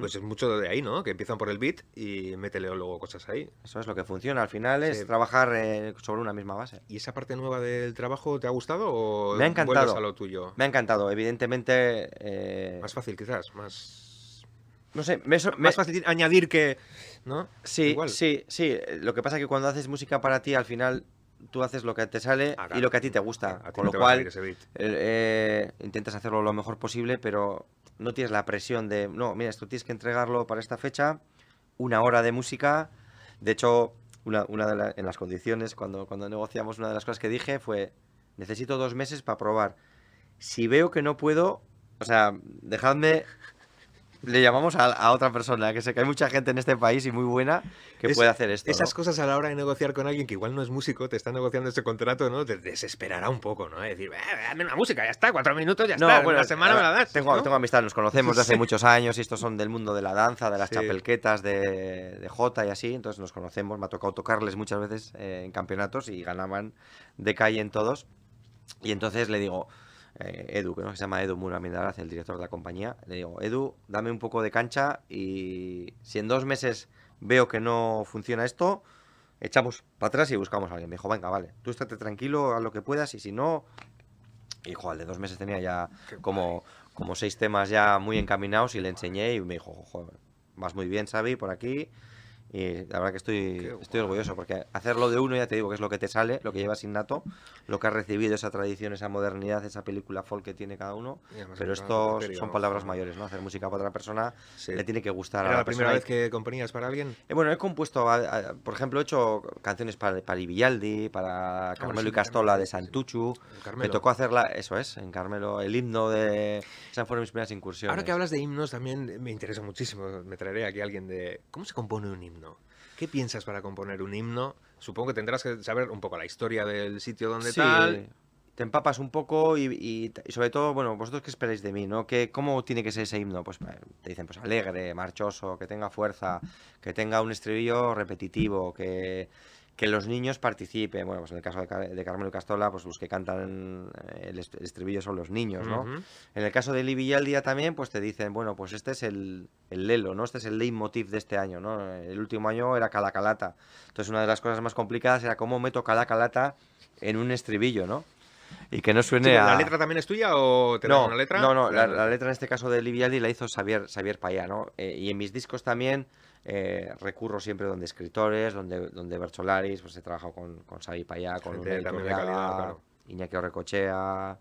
[0.00, 1.02] pues es mucho de ahí, ¿no?
[1.02, 3.50] Que empiezan por el beat y métele luego cosas ahí.
[3.62, 4.40] Eso es lo que funciona.
[4.42, 5.04] Al final es Sí.
[5.04, 6.80] trabajar eh, sobre una misma base.
[6.88, 9.94] ¿Y esa parte nueva del trabajo te ha gustado o Me ha encantado.
[9.94, 10.54] a lo tuyo?
[10.56, 11.10] Me ha encantado.
[11.10, 14.04] Evidentemente, eh, Más fácil quizás, más...
[14.96, 16.78] no sé, me, so- me- Más fácil añadir que...
[17.24, 17.48] ¿No?
[17.62, 18.08] Sí, Igual.
[18.08, 18.76] sí, sí.
[19.00, 21.04] Lo que pasa es que cuando haces música para ti, al final
[21.50, 23.60] tú haces lo que te sale Ah, y lo que a ti te gusta.
[23.62, 27.66] A ti con no lo cual, eh, eh, intentas hacerlo lo mejor posible, pero
[27.98, 31.20] no tienes la presión de, no, mira, esto tienes que entregarlo para esta fecha,
[31.78, 32.90] una hora de música.
[33.40, 33.92] De hecho,
[34.24, 37.28] una, una de la- en las condiciones, cuando, cuando negociamos, una de las cosas que
[37.28, 37.92] dije fue,
[38.36, 39.76] necesito dos meses para probar.
[40.38, 41.62] Si veo que no puedo,
[42.00, 43.24] o sea, dejadme...
[44.22, 47.04] Le llamamos a, a otra persona, que sé que hay mucha gente en este país
[47.06, 47.62] y muy buena
[48.00, 48.70] que Es- puede hacer esto.
[48.70, 48.96] Esas ¿no?
[48.96, 51.32] cosas a la hora de negociar con alguien que igual no es músico, te está
[51.32, 52.44] negociando ese contrato, ¿no?
[52.44, 53.80] Te desesperará un poco, ¿no?
[53.80, 54.16] Decir, "Eh,
[54.48, 56.90] dame una música, ya está, cuatro minutos, ya No, está, bueno, una semana me ver,
[56.90, 57.12] la das.
[57.12, 57.42] Tengo, ¿no?
[57.42, 60.12] tengo amistad, nos conocemos de hace muchos años y estos son del mundo de la
[60.14, 60.74] danza, de las Sí.
[60.76, 65.12] chapelquetas de, de Jota y así, entonces nos conocemos, me ha tocado tocarles muchas veces
[65.18, 66.72] eh, en campeonatos y ganaban
[67.16, 68.06] de calle en todos.
[68.82, 69.68] Y entonces le digo,
[70.18, 70.90] eh, Edu, que ¿no?
[70.92, 71.60] se llama Edu Mura
[71.96, 76.18] el director de la compañía, le digo, Edu, dame un poco de cancha y si
[76.18, 76.88] en dos meses
[77.20, 78.82] veo que no funciona esto,
[79.40, 80.90] echamos para atrás y buscamos a alguien.
[80.90, 83.64] Me dijo, venga, vale, tú estate tranquilo, haz lo que puedas y si no...
[84.64, 85.88] Y jo, al de dos meses tenía ya
[86.20, 90.18] como, como seis temas ya muy encaminados y le enseñé y me dijo, joder,
[90.56, 91.88] vas muy bien, Xavi, por aquí.
[92.52, 95.68] Y la verdad que estoy, Qué estoy orgulloso porque hacerlo de uno, ya te digo,
[95.68, 97.24] que es lo que te sale, lo que llevas innato,
[97.66, 101.20] lo que has recibido, esa tradición, esa modernidad, esa película folk que tiene cada uno.
[101.58, 103.24] Pero estos son palabras mayores, ¿no?
[103.24, 104.72] Hacer música para otra persona Sí.
[104.72, 107.16] le tiene que gustar a ¿Era la, la primera vez que componías para alguien?
[107.28, 108.16] eh, bueno, he compuesto, a-
[108.50, 112.54] a- por ejemplo, he hecho canciones para, para Ibillaldi, para Carmelo Ah, sí, y Castola
[112.54, 112.70] sí, de sí.
[112.72, 113.34] Santuchu.
[113.50, 113.92] El Me Carmelo.
[113.92, 116.58] tocó hacerla, eso es, en Carmelo, el himno de...
[116.90, 117.90] Esas fueron mis primeras incursiones.
[117.90, 120.22] Ahora que hablas de himnos también me interesa muchísimo.
[120.24, 121.40] Me traeré aquí a alguien de...
[121.50, 122.45] ¿Cómo se compone un himno?
[122.96, 124.56] ¿Qué piensas para componer un himno?
[124.78, 128.08] Supongo que tendrás que saber un poco la historia del sitio donde Sí, tal.
[128.54, 131.86] te empapas un poco y, y- y sobre todo, bueno, vosotros qué esperáis de mí,
[131.86, 132.06] ¿no?
[132.06, 133.44] ¿Qué, ¿Cómo tiene que ser ese himno?
[133.44, 133.58] Pues
[134.02, 136.40] te dicen, pues alegre, marchoso, que tenga fuerza,
[136.80, 139.28] que tenga un estribillo repetitivo, que,
[139.76, 141.06] que los niños participen.
[141.06, 143.90] Bueno, pues en el caso de, Car- de Carmelo y Castola, pues los que cantan
[144.14, 145.84] eh, el est- el estribillo son los niños, ¿no?
[146.34, 149.02] En el caso de Livi y Aldía también, pues te dicen, bueno, pues este es
[149.02, 150.24] el, el lelo, ¿no?
[150.24, 151.92] Este es el leitmotiv de este año, ¿no?
[151.94, 153.54] El último año era Calacalata.
[153.88, 156.54] Entonces una de las cosas más complicadas era cómo meto Calacalata
[157.02, 158.02] en un estribillo, ¿no?
[158.70, 159.44] Y que no suene Sí, a...
[159.44, 161.40] ¿La letra también es tuya o te no, una letra?
[161.40, 164.18] no, no, la, letra en este caso de Livi y Aldi la hizo Xavier, Xavier
[164.18, 164.72] Payá, ¿no?
[164.78, 166.06] Eh, y en mis discos también
[166.48, 171.40] eh, recurro siempre donde escritores, donde, donde Bercholaris, pues he trabajado con, con Xavi Payá,
[171.40, 172.80] con calidad, claro.
[173.08, 174.38] Iñaki Orrecochea,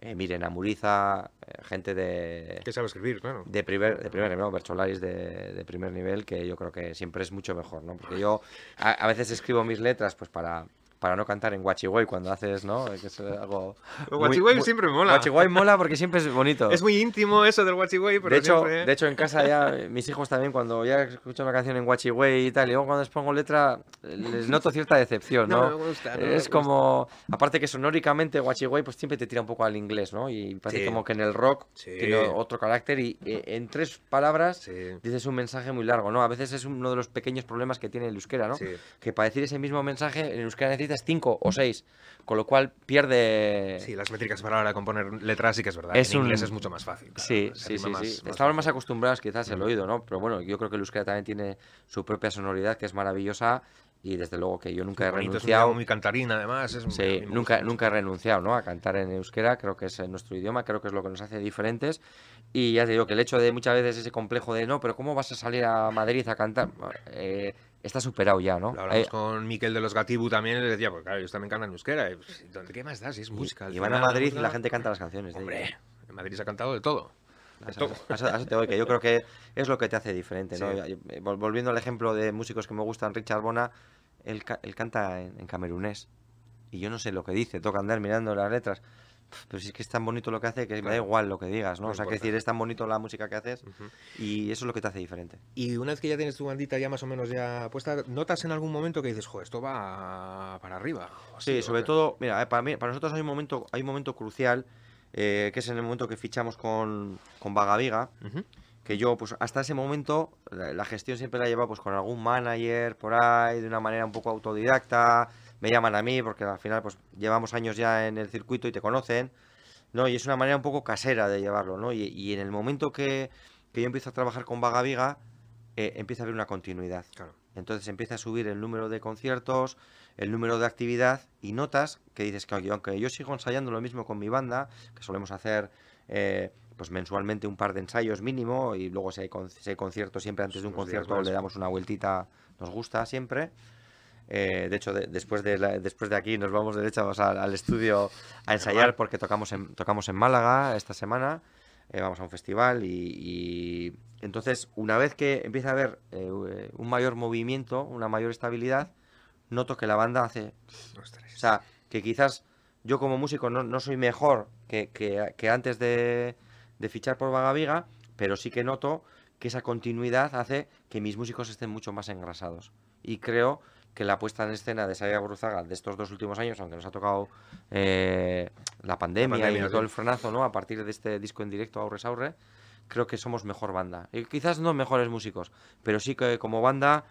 [0.00, 3.44] eh, Miren Amuriza, eh, gente de, Que sabe escribir, claro.
[3.46, 4.50] de primer, de primer nivel.
[4.50, 7.96] Bercholaris de, de primer nivel, que yo creo que siempre es mucho mejor, ¿no?
[7.96, 8.40] Porque yo
[8.76, 10.66] a, a veces escribo mis letras pues para,
[11.00, 12.84] para no cantar en guachigüey cuando haces, ¿no?
[12.84, 13.74] Que es algo...
[14.10, 15.14] Guachigüey muy- siempre me mola.
[15.14, 16.70] Guachigüey mola porque siempre es bonito.
[16.70, 19.74] Es muy íntimo eso del guachigüey, pero de, hecho, siempre- de hecho, en casa ya,
[19.76, 22.86] eh, mis hijos también, cuando ya escuchan una canción en guachigüey y tal, y luego
[22.86, 25.70] cuando les pongo letra, les noto cierta decepción, ¿no?
[25.70, 26.50] No me gusta, no me es gusta.
[26.50, 30.28] como, aparte que sonóricamente guachigüey, pues siempre te tira un poco al inglés, ¿no?
[30.28, 30.86] Y parece Sí.
[30.86, 31.92] como que en el rock Sí.
[31.98, 36.22] tiene otro carácter y eh, en tres palabras Sí, dices un mensaje muy largo, ¿no?
[36.22, 38.56] A veces es uno de los pequeños problemas que tiene el euskera, ¿no?
[39.00, 41.84] Que para decir ese mismo mensaje en euskera necesitas cinco o seis,
[42.24, 43.78] con lo cual pierde...
[43.80, 45.96] Sí, las métricas para ahora componer letras sí que es verdad.
[45.96, 47.12] Es en inglés un- es mucho más fácil.
[47.12, 48.20] claro, Sí, sí, sí, más- sí.
[48.24, 49.62] más Estamos más acostumbrados quizás al Mm.
[49.62, 50.04] oído, ¿no?
[50.04, 53.62] Pero bueno, yo creo que el euskera también tiene su propia sonoridad que es maravillosa
[54.02, 55.62] y desde luego que yo nunca he es renunciado.
[55.64, 56.74] idioma muy cantarín, además.
[56.74, 58.54] Es, Sí, nunca, nunca he renunciado ¿no?
[58.54, 61.20] a cantar en euskera, creo que es nuestro idioma, creo que es lo que nos
[61.20, 62.00] hace diferentes.
[62.52, 64.96] Y ya te digo que el hecho de muchas veces ese complejo de no, pero
[64.96, 66.70] ¿cómo vas a salir a Madrid a cantar?
[67.12, 68.72] Eh, está superado ya, ¿no?
[68.74, 71.30] Lo hablamos Eh, con Miquel de los Gatibu también, y le decía, pues claro, ellos
[71.32, 72.10] también cantan euskera.
[72.10, 73.12] y, pues, ¿dónde- ¿Qué más da?
[73.12, 73.70] Si es música.
[73.70, 75.34] y van a Madrid y la gente canta las canciones.
[75.34, 75.76] Hombre,
[76.08, 77.12] en Madrid se ha cantado de todo.
[77.64, 77.94] De eso, todo.
[78.08, 80.72] a eso- te voy, que yo creo que es lo que te hace diferente, ¿no?
[80.84, 80.92] Sí.
[81.10, 83.70] Eh, vol- Volviendo al ejemplo de músicos que me gustan, Richard Bona,
[84.24, 84.42] él
[84.74, 86.08] canta en, en camerunés.
[86.70, 88.80] Y yo no sé lo que dice, toca andar mirando las letras.
[89.48, 91.04] Pero si es que es tan bonito lo que hace que me da Claro.
[91.04, 91.86] igual lo que digas, ¿no?
[91.86, 93.90] No o sea, que decir, es tan bonito la música que haces Ujú.
[94.18, 95.38] y eso es lo que te hace diferente.
[95.54, 98.44] Y una vez que ya tienes tu bandita ya más o menos ya puesta, ¿notas
[98.44, 101.10] en algún momento que dices, joder, esto va para arriba?
[101.36, 103.86] así, Sí, sobre todo, mira, eh, para mí, para nosotros hay un momento, hay un
[103.86, 104.66] momento crucial,
[105.12, 108.44] eh, que es en el momento que fichamos con, con Vagaviga, Ujú.
[108.84, 111.94] que yo, pues hasta ese momento, la, la gestión siempre la he llevado pues con
[111.94, 115.28] algún manager por ahí, de una manera un poco autodidacta,
[115.60, 118.72] me llaman a mí porque al final pues llevamos años ya en el circuito y
[118.72, 119.30] te conocen,
[119.92, 120.08] ¿no?
[120.08, 121.92] Y es una manera un poco casera de llevarlo, ¿no?
[121.92, 123.30] Y, y en el momento que,
[123.72, 125.18] que yo empiezo a trabajar con Vaga Viga,
[125.76, 127.04] eh, empieza a haber una continuidad.
[127.14, 127.34] Claro.
[127.56, 129.76] Entonces empieza a subir el número de conciertos,
[130.16, 134.04] el número de actividad y notas que dices que aunque yo sigo ensayando lo mismo
[134.06, 135.70] con mi banda, que solemos hacer
[136.08, 139.76] eh, pues mensualmente un par de ensayos mínimo y luego si hay, con- si hay
[139.76, 142.28] conciertos siempre antes de un concierto le damos una vueltita,
[142.60, 143.50] nos gusta siempre.
[144.32, 147.52] Eh, de hecho, de- después, de la- después de aquí nos vamos derechos al, al
[147.52, 148.10] estudio
[148.46, 151.42] a ensayar porque tocamos en, tocamos en Málaga esta semana.
[151.92, 152.88] eh, vamos a un festival y,
[153.18, 158.92] y entonces una vez que empieza a haber eh, un mayor movimiento, una mayor estabilidad,
[159.48, 160.54] noto que la banda hace
[161.02, 161.34] Ostras.
[161.34, 162.44] o sea, que quizás
[162.84, 166.36] yo como músico no, no soy mejor que, que- que antes de,
[166.78, 169.02] de fichar por Vagaviga, pero sí que noto
[169.40, 172.72] que esa continuidad hace que mis músicos estén mucho más engrasados.
[173.02, 173.62] Y creo
[173.94, 176.84] que la puesta en escena de Saga Bruzaga de estos dos últimos años, aunque nos
[176.84, 177.28] ha tocado
[177.70, 178.50] eh,
[178.82, 179.84] la, pandemia pandemia, y todo sí.
[179.84, 180.44] el frenazo, ¿no?
[180.44, 182.34] A partir de este disco en directo, Aurre Saurre,
[182.88, 184.08] creo que somos mejor banda.
[184.12, 185.50] Y quizás no mejores músicos,
[185.82, 187.04] pero sí que como banda...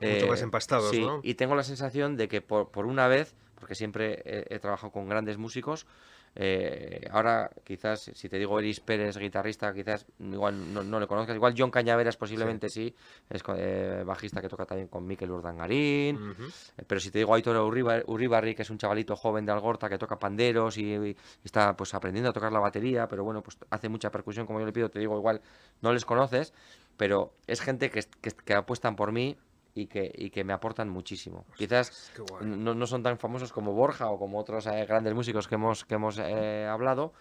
[0.00, 1.20] Mucho más eh, empastados, sí, ¿no?
[1.24, 4.92] y tengo la sensación de que por, por una vez, porque siempre he, he trabajado
[4.92, 5.86] con grandes músicos,
[6.34, 11.34] eh, ahora quizás, si te digo Eris Pérez, guitarrista, quizás igual no, no le conozcas,
[11.34, 12.94] igual John Cañaveras posiblemente sí,
[13.28, 16.16] es eh, bajista que toca también con Mikel Urdangarín,
[16.78, 19.88] eh, pero si te digo Aitor Uribar- Uribarri, que es un chavalito joven de Algorta
[19.88, 23.58] que toca panderos y, y está pues aprendiendo a tocar la batería, pero bueno, pues
[23.70, 25.40] hace mucha percusión como yo le pido, te digo igual
[25.80, 26.52] no les conoces,
[26.96, 29.36] pero es gente que, que, que apuestan por mí
[29.78, 31.46] y que, y que me aportan muchísimo.
[31.56, 35.54] Quizás no, no son tan famosos como Borja o como otros eh, grandes músicos que
[35.54, 37.12] hemos, que hemos eh, hablado,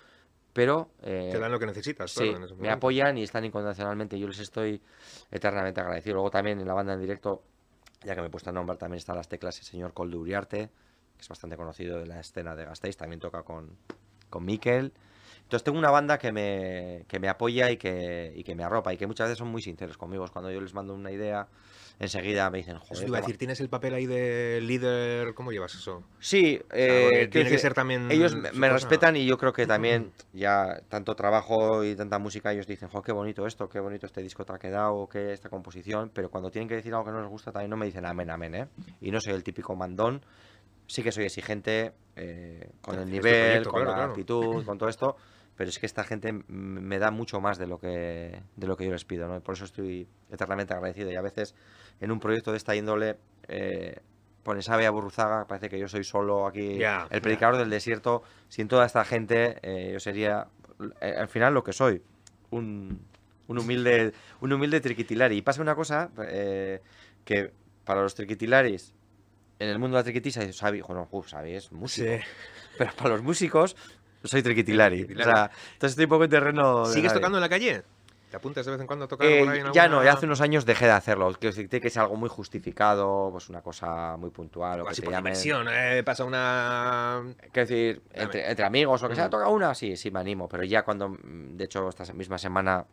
[0.53, 4.17] pero eh, Te dan lo que necesitas, sí, claro, me apoyan y están incondicionalmente.
[4.17, 4.81] Yo les estoy
[5.29, 6.15] eternamente agradecido.
[6.15, 7.43] Luego también en la banda en directo,
[8.03, 10.69] ya que me he puesto a nombrar, también están las teclas el señor Coldo Uriarte,
[11.15, 13.77] que es bastante conocido de la escena de Gasteiz, también toca con,
[14.31, 14.93] con Mikel.
[15.43, 18.93] Entonces tengo una banda que me, que me apoya y que, y que me arropa
[18.93, 20.25] y que muchas veces son muy sinceros conmigo.
[20.33, 21.47] Cuando yo les mando una idea,
[21.99, 23.27] enseguida me dicen, Eso joder, te iba a toma".
[23.27, 25.33] decir, ¿tienes el papel ahí de líder?
[25.33, 26.03] ¿Cómo llevas eso?
[26.19, 28.11] Sí, O sea, eh, tiene que decir, ser también.
[28.11, 28.73] ellos me, cosa.
[28.73, 33.01] respetan y yo creo que también ya tanto trabajo y tanta música ellos dicen, jo,
[33.01, 36.49] qué bonito esto, qué bonito este disco te ha quedado, qué esta composición, pero cuando
[36.51, 38.67] tienen que decir algo que no les gusta también no me dicen amén, amén, ¿eh?
[39.01, 40.21] Y no soy el típico mandón,
[40.87, 44.11] sí que soy exigente eh, con el nivel, proyecto, con claro, la claro.
[44.11, 45.17] actitud, con todo esto,
[45.57, 48.85] pero es que esta gente me da mucho más de lo que de lo que
[48.85, 49.41] yo les pido, ¿no?
[49.41, 51.55] Por eso estoy eternamente agradecido y a veces
[51.99, 53.17] en un proyecto de esta índole
[53.47, 53.99] eh,
[54.43, 58.85] pones a Burruzaga, parece que yo soy solo aquí el predicador del desierto, sin toda
[58.85, 60.47] esta gente eh, yo sería
[61.01, 62.01] eh, al final lo que soy,
[62.51, 63.01] un,
[63.47, 65.37] un humilde un humilde triquitilari.
[65.37, 66.81] Y pasa una cosa eh,
[67.25, 67.51] que
[67.83, 68.93] para los triquitilaris
[69.59, 72.07] en el mundo de la triquitisa, Xavi, bueno, Xavi es músico.
[72.07, 72.19] Sí.
[72.77, 73.75] Pero para los músicos,
[74.23, 75.03] soy triquitilari.
[75.03, 76.87] O sea, entonces estoy un poco en terreno.
[76.87, 77.19] de ¿Sigues nadie.
[77.19, 77.83] tocando en la calle?
[78.29, 80.11] ¿Te apuntas de vez en cuando a tocar Eh, por ahí en Ya no, ya
[80.11, 81.27] hace unos años dejé de hacerlo.
[81.39, 84.81] Quiero decirte que es algo muy justificado, pues una cosa muy puntual.
[84.81, 85.31] O que Así por llamen.
[85.31, 87.23] diversión, eh, pasa una...
[87.53, 90.49] Quiero decir, entre, entre amigos o que sea, toca una, sí, sí me animo.
[90.49, 92.85] Pero ya cuando, de hecho, esta misma semana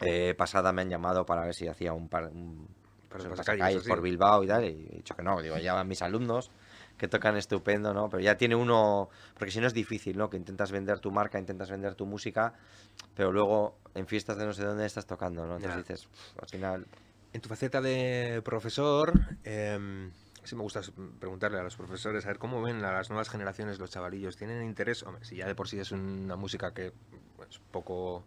[0.00, 2.66] eh, pasada me han llamado para ver si hacía un par un,
[3.10, 4.64] pues, por Bilbao y tal.
[4.64, 6.50] Y he dicho que no, digo, ya van mis alumnos
[6.98, 8.08] que tocan estupendo, ¿no?
[8.08, 10.30] Pero ya tiene uno, porque si no es difícil, ¿no?
[10.30, 12.54] Que intentas vender tu marca, intentas vender tu música,
[13.14, 15.56] pero luego en fiestas de no sé dónde estás tocando, ¿no?
[15.56, 16.86] Entonces dices, "Uf, al final,
[17.32, 20.08] En tu faceta de profesor, eh,
[20.44, 20.82] sí me gusta
[21.18, 24.36] preguntarle a los profesores a ver cómo ven a las nuevas generaciones los chavalillos.
[24.36, 25.02] ¿Tienen interés?
[25.02, 26.92] Hombre, si ya de por sí es una música que
[27.50, 28.24] es poco,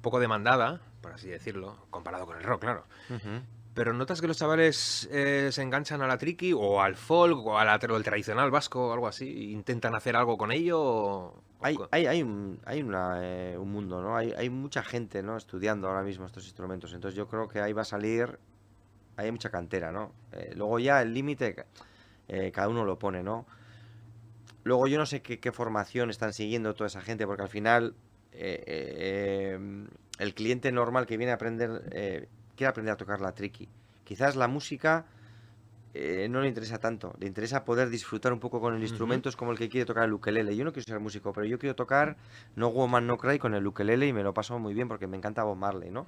[0.00, 2.86] poco demandada, por así decirlo, comparado con el rock, claro.
[3.76, 7.58] Pero ¿notas que los chavales eh, se enganchan a la triqui o al folk o
[7.58, 9.52] al tradicional vasco o algo así?
[9.52, 10.80] ¿Intentan hacer algo con ello?
[10.82, 14.16] o- Hay, hay, hay, un, hay una, eh, un mundo, ¿no?
[14.16, 15.36] Hay, hay mucha gente, ¿no?
[15.36, 16.94] Estudiando ahora mismo estos instrumentos.
[16.94, 18.38] Entonces yo creo que ahí va a salir,
[19.18, 20.10] hay mucha cantera, ¿no?
[20.32, 21.66] Eh, luego ya el límite,
[22.54, 23.44] cada uno lo pone, ¿no?
[24.64, 27.94] Luego yo no sé qué, qué formación están siguiendo toda esa gente, porque al final
[28.32, 29.60] el
[30.34, 33.68] cliente normal que viene a aprender, quiere aprender a tocar la triqui.
[34.04, 35.04] Quizás la música
[35.98, 39.36] eh, no le interesa tanto, le interesa poder disfrutar un poco con el instrumento, es
[39.36, 40.54] como el que quiere tocar el ukelele.
[40.54, 42.16] Yo no quiero ser músico, pero yo quiero tocar
[42.54, 45.16] No Woman No Cry con el ukelele y me lo paso muy bien porque me
[45.16, 46.04] encanta Bob Marley, ¿no?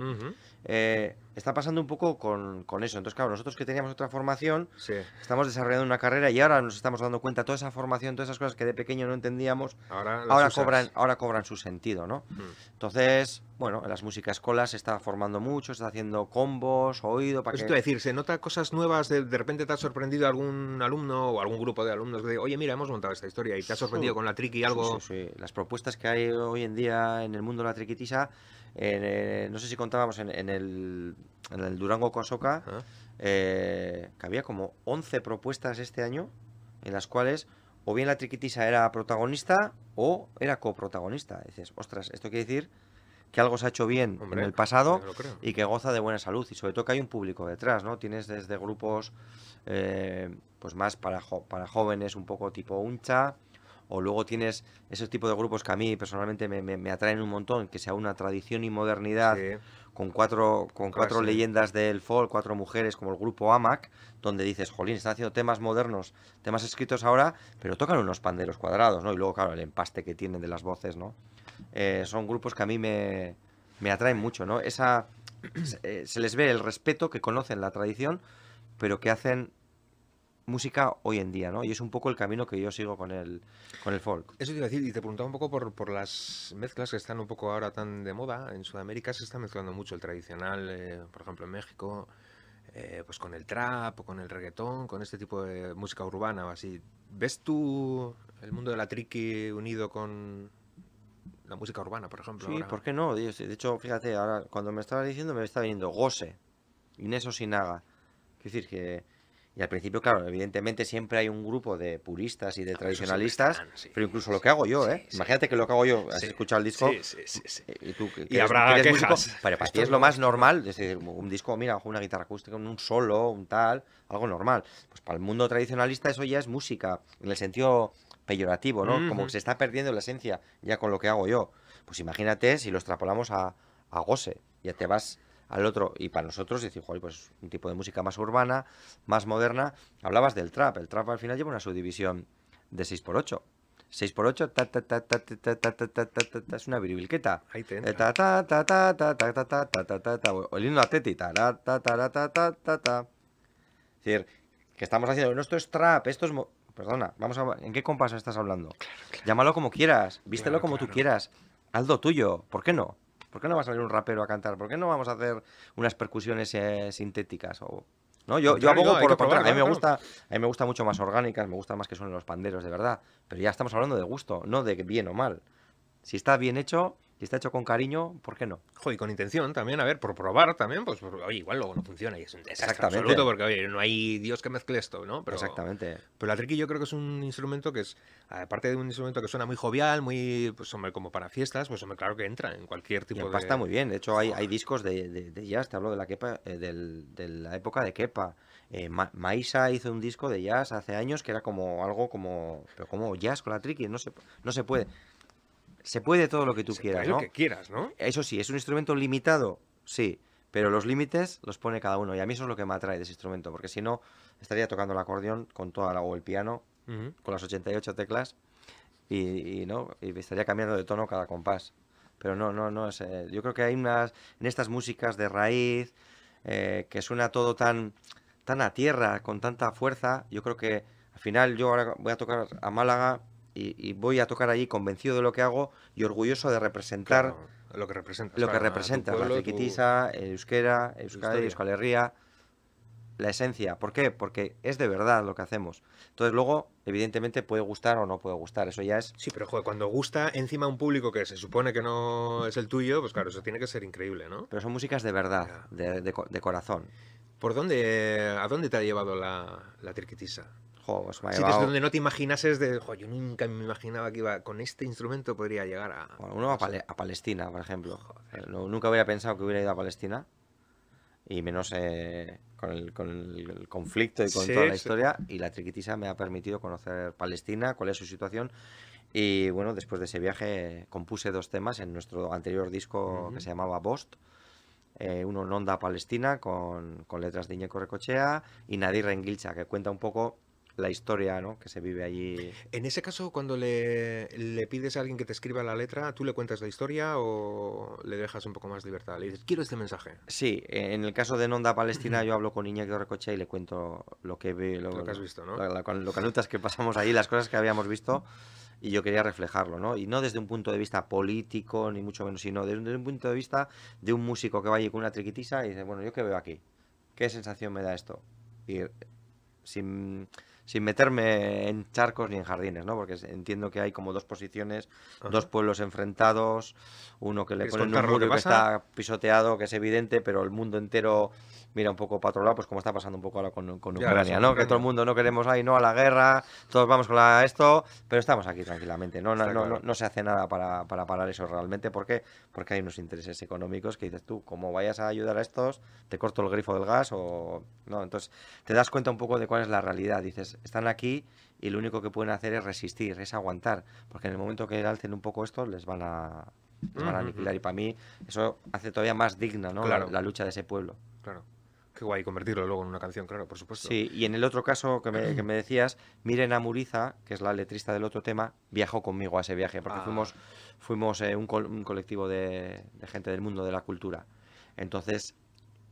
[0.67, 2.99] Eh, está pasando un poco con, con eso.
[2.99, 4.93] Entonces, claro, nosotros que teníamos otra formación, Sí.
[5.23, 8.39] estamos desarrollando una carrera y ahora nos estamos dando cuenta toda esa formación, todas esas
[8.39, 12.25] cosas que de pequeño no entendíamos, Ahora, cobran, ahora cobran su sentido, ¿no?
[12.29, 12.41] Mm.
[12.75, 17.43] Entonces, bueno, en las músicas escolas se está formando mucho, se está haciendo combos, oído,
[17.43, 17.75] para Pues que...
[17.75, 19.09] decir, ¿se nota cosas nuevas?
[19.09, 22.57] De, de repente te ha sorprendido algún alumno o algún grupo de alumnos de, oye,
[22.57, 24.17] mira, hemos montado esta historia y te ha sorprendido Sí.
[24.17, 25.01] con la triqui algo...
[25.01, 28.31] Sí, sí, Las propuestas que hay hoy en día en el mundo de la triquitisa,
[28.77, 31.17] eh, no sé si contábamos en, en el,
[31.51, 32.83] en el Durango Cosoca, Ah,
[33.19, 36.31] eh, que había como 11 propuestas este año
[36.85, 37.49] en las cuales
[37.85, 41.43] o bien la triquitisa era protagonista o era coprotagonista.
[41.47, 42.71] Dices, ostras, esto quiere decir
[43.33, 45.01] que algo se ha hecho bien Hombre, en el pasado
[45.43, 47.99] y que goza de buena salud y sobre todo que hay un público detrás, ¿no?
[47.99, 49.13] Tienes desde grupos
[49.67, 53.37] eh, pues más para, jo- para jóvenes, un poco tipo uncha,
[53.89, 57.21] o luego tienes ese tipo de grupos que a mí personalmente me, me- me atraen
[57.21, 59.57] un montón, que sea una tradición y modernidad Sí.
[59.95, 63.91] con cuatro, con cuatro leyendas del folk, cuatro mujeres, como el grupo AMAC,
[64.23, 66.13] donde dices, jolín, están haciendo temas modernos,
[66.43, 69.13] temas escritos ahora, pero tocan unos panderos cuadrados, ¿no?
[69.13, 71.15] Y luego, claro, el empaste que tienen de las voces, ¿no?
[71.73, 73.37] Eh, son grupos que a mí me,
[73.81, 74.61] me atraen mucho, ¿no?
[74.61, 75.07] Esa,
[75.65, 78.21] se, eh, se les ve el respeto, que conocen la tradición,
[78.79, 79.53] pero que hacen
[80.47, 81.63] música hoy en día, ¿no?
[81.63, 83.43] Y es un poco el camino que yo sigo con el,
[83.85, 84.33] con el folk.
[84.39, 86.97] Eso te iba a decir, y te preguntaba un poco por, por las mezclas que
[86.97, 88.55] están un poco ahora tan de moda.
[88.55, 92.09] En Sudamérica se está mezclando mucho el tradicional, eh, por ejemplo en México,
[93.05, 96.51] pues con el trap, o con el reggaetón, con este tipo de música urbana o
[96.51, 96.81] así.
[97.11, 100.49] ¿Ves tú el mundo de la triqui unido con
[101.49, 102.47] la música urbana, por ejemplo?
[102.49, 102.69] Sí, ahora?
[102.69, 103.15] ¿por qué no?
[103.15, 106.37] Dios, De hecho, fíjate, ahora cuando me estaba diciendo me está viniendo Gose,
[106.99, 107.83] Inés Osinaga.
[108.41, 109.05] Quiero decir que...
[109.57, 113.71] Y al principio, claro, evidentemente siempre hay un grupo de puristas y de tradicionalistas, están,
[113.75, 113.91] sí.
[113.93, 114.99] pero incluso lo que hago yo, ¿eh?
[115.01, 115.17] Sí, sí.
[115.17, 117.65] Imagínate que lo que hago yo, has Sí, escuchado el disco, Sí, sí, sí, sí.
[117.81, 119.37] y tú que, Y eres- habrá que músico, quejas.
[119.43, 122.57] pero para ti es lo más normal, es decir, un disco, mira, una guitarra acústica,
[122.57, 124.63] un solo, un tal, algo normal.
[124.91, 127.95] Pues para el mundo tradicionalista eso ya es música, en el sentido
[128.29, 129.09] peyorativo, ¿no?
[129.09, 131.51] Como que se está perdiendo la esencia ya con lo que hago yo.
[131.87, 133.55] Pues imagínate si lo extrapolamos a,
[133.91, 137.71] a Gose, ya te vas al otro, y para nosotros decir, joder, pues un tipo
[137.71, 138.67] de música más urbana,
[139.07, 139.73] más moderna.
[140.03, 142.27] Hablabas del trap, el trap al final lleva una subdivisión
[142.71, 143.41] de 6x8.
[143.91, 146.79] 6x8, ta, ta, ta, ta, ta, ta, ta, ta, ta, ta, ta, ta, es una
[146.79, 147.43] viribilqueta.
[147.55, 148.13] Ahí te Eh, entra.
[148.13, 151.15] ta, ta, ta, ta, ta, ta, ta, ta, ta, ta, ta, o el himno Atleti,
[151.15, 153.07] ta, ta, ta, ta, ta, ta, ta.
[154.01, 154.27] Es decir,
[154.77, 156.33] que estamos haciendo, no, esto es trap, esto es...
[156.79, 157.57] Perdona, vamos a...
[157.61, 158.69] ¿En qué compás estás hablando?
[159.27, 161.33] Llámalo como quieras, vístelo Claro, como tú quieras,
[161.73, 162.95] hazlo tuyo, ¿por qué no?
[163.31, 164.57] ¿Por qué no va a salir un rapero a cantar?
[164.57, 165.43] ¿Por qué no vamos a hacer
[165.75, 167.63] unas percusiones eh, sintéticas?
[167.63, 167.83] O...
[168.29, 169.51] No, yo, yo abogo por lo contrario.
[169.51, 171.97] A mí me gusta, a mí me gusta mucho más orgánicas, me gusta más que
[171.97, 173.01] suenen los panderos, de verdad.
[173.27, 175.43] Pero ya estamos hablando de gusto, no de bien o mal.
[176.03, 178.61] Si está bien hecho, si está hecho con cariño, ¿por qué no?
[178.77, 181.83] Joder, y con intención también, a ver, por probar también, pues oye, igual luego no
[181.83, 182.99] funciona y es un desastre Exactamente.
[182.99, 185.25] absoluto porque oye, no hay Dios que mezcle esto, ¿no?
[185.25, 185.99] Pero, Exactamente.
[186.17, 187.97] Pero la triqui yo creo que es un instrumento que es,
[188.29, 191.83] aparte de un instrumento que suena muy jovial, muy, pues hombre, como para fiestas, pues
[191.83, 193.27] hombre, claro que entra en cualquier Y tipo de...
[193.27, 193.89] empasta muy bien.
[193.89, 195.69] De hecho, hay, discos de, de, de jazz.
[195.69, 198.37] Te hablo de la, Kepa, eh, del- de la época de Kepa.
[198.71, 202.65] Eh, Ma- Maisa hizo un disco de jazz hace años que era como algo como...
[202.77, 203.89] Pero como jazz con la triqui.
[203.89, 204.13] No se,
[204.45, 204.87] no se puede.
[205.89, 207.15] Se puede todo lo que tú Se quieras, ¿no?
[207.15, 207.93] lo que quieras, ¿no?
[207.97, 210.21] Eso sí, es un instrumento limitado, sí,
[210.51, 212.75] pero los límites los pone cada uno y a mí eso es lo que me
[212.75, 214.03] atrae de ese instrumento, porque si no
[214.39, 216.63] estaría tocando el acordeón con toda la o el piano
[217.23, 218.37] con las 88 teclas
[219.09, 221.73] y, y no y estaría cambiando de tono cada compás.
[222.19, 223.01] Pero no, no, no es.
[223.01, 225.95] eh, yo creo que hay unas en estas músicas de raíz
[226.45, 227.95] eh, que suena todo tan
[228.45, 230.27] tan a tierra, con tanta fuerza.
[230.31, 233.21] Yo creo que al final yo ahora voy a tocar a Málaga
[233.59, 237.35] y, y voy a tocar allí convencido de lo que hago y orgulloso de representar
[237.35, 238.41] Claro, lo que representa.
[238.41, 242.15] lo que representa la triquitisa, el euskera, euskadi, euskal herria,
[243.19, 243.79] la esencia.
[243.81, 244.11] ¿Por qué?
[244.13, 245.83] Porque es de verdad lo que hacemos.
[246.11, 248.69] Entonces luego, evidentemente, puede gustar o no puede gustar.
[248.69, 249.13] Eso ya es...
[249.17, 252.69] Sí, pero joder, cuando gusta encima un público que se supone que no es el
[252.69, 254.47] tuyo, pues claro, eso tiene que ser increíble, ¿no?
[254.47, 256.85] Pero son músicas de verdad, de, de de corazón.
[257.41, 260.53] ¿Por dónde, a dónde te ha llevado la, la triquitisa?
[260.89, 264.41] Pues me ha donde no te imaginases de, jo, yo nunca me imaginaba que iba
[264.41, 266.09] con este instrumento podría llegar a...
[266.19, 266.59] Bueno, uno a,
[266.97, 268.01] Palestina, por ejemplo.
[268.33, 270.25] Eh, no- nunca hubiera pensado que hubiera ido a Palestina.
[271.27, 274.77] Y menos eh, con, el, con el conflicto y con Sí, toda la sí.
[274.77, 275.17] historia.
[275.29, 278.51] Y la triquitisa me ha permitido conocer Palestina, cuál es su situación.
[279.13, 283.51] Y bueno, después de ese viaje compuse dos temas en nuestro anterior disco que se
[283.51, 284.17] llamaba Bost.
[284.99, 289.67] Eh, uno en Onda Palestina con, con letras de Iñeco Recochea y Nadir Rengilcha, que
[289.67, 290.39] cuenta un poco
[290.79, 291.59] la historia ¿no?
[291.59, 292.53] que se vive allí.
[292.73, 296.25] En ese caso, cuando le, le pides a alguien que te escriba la letra, ¿tú
[296.25, 299.19] le cuentas la historia o le dejas un poco más libertad?
[299.19, 300.13] Le dices, quiero este mensaje.
[300.29, 304.05] Sí, en el caso de Nonda Palestina yo hablo con Iñaki Recochea y le cuento
[304.23, 305.57] lo que ve, Lo que has visto, ¿no?
[305.83, 308.25] con- lo canutas que pasamos ahí, las cosas que habíamos visto
[308.81, 309.97] y yo quería reflejarlo, ¿no?
[309.97, 313.29] Y no desde un punto de vista político, ni mucho menos, sino desde un punto
[313.29, 313.69] de vista
[314.01, 316.61] de un músico que vaya con una triquitisa y dice, bueno, ¿yo qué veo aquí?
[317.17, 318.23] ¿Qué sensación me da esto?
[318.69, 318.83] Y
[319.65, 320.29] sin,
[320.69, 322.95] sin meterme en charcos ni en jardines, ¿no?
[322.95, 324.91] Porque entiendo que hay como dos posiciones,
[325.31, 326.77] dos pueblos enfrentados,
[327.21, 330.77] uno que le pone un muro que, está pisoteado, que es evidente, pero el mundo
[330.77, 331.31] entero
[331.75, 334.41] mira un poco para otro lado, pues como está pasando un poco ahora con, Ucrania,
[334.41, 334.55] ¿no?
[334.55, 337.45] Que todo el mundo no queremos ahí, no a la guerra, todos vamos con la,
[337.45, 341.29] esto, pero estamos aquí tranquilamente, no, no, no, no, se hace nada para, para, parar
[341.29, 342.25] eso realmente, ¿por qué?
[342.53, 346.19] Porque hay unos intereses económicos que dices tú, como vayas a ayudar a estos, te
[346.19, 347.63] corto el grifo del gas o...
[347.87, 348.31] No, entonces
[348.65, 351.25] te das cuenta un poco de cuál es la realidad, dices, están aquí
[351.61, 354.85] y lo único que pueden hacer es resistir, es aguantar, porque en el momento que
[354.85, 356.45] alcen un poco esto, les van a,
[356.95, 357.97] les van a aniquilar y para mí
[358.27, 359.87] eso hace todavía más digna ¿no?
[359.87, 360.97] la lucha de ese pueblo.
[361.23, 361.43] Claro.
[361.99, 363.89] Qué guay convertirlo luego en una canción, claro, por supuesto.
[363.89, 367.41] Sí, y en el otro caso que me, que me decías, Miren Amuriza, que es
[367.41, 370.05] la letrista del otro tema, viajó conmigo a ese viaje, porque ah.
[370.05, 370.33] fuimos,
[370.79, 374.27] fuimos eh, un, colectivo de, gente del mundo de la cultura.
[374.77, 375.35] Entonces,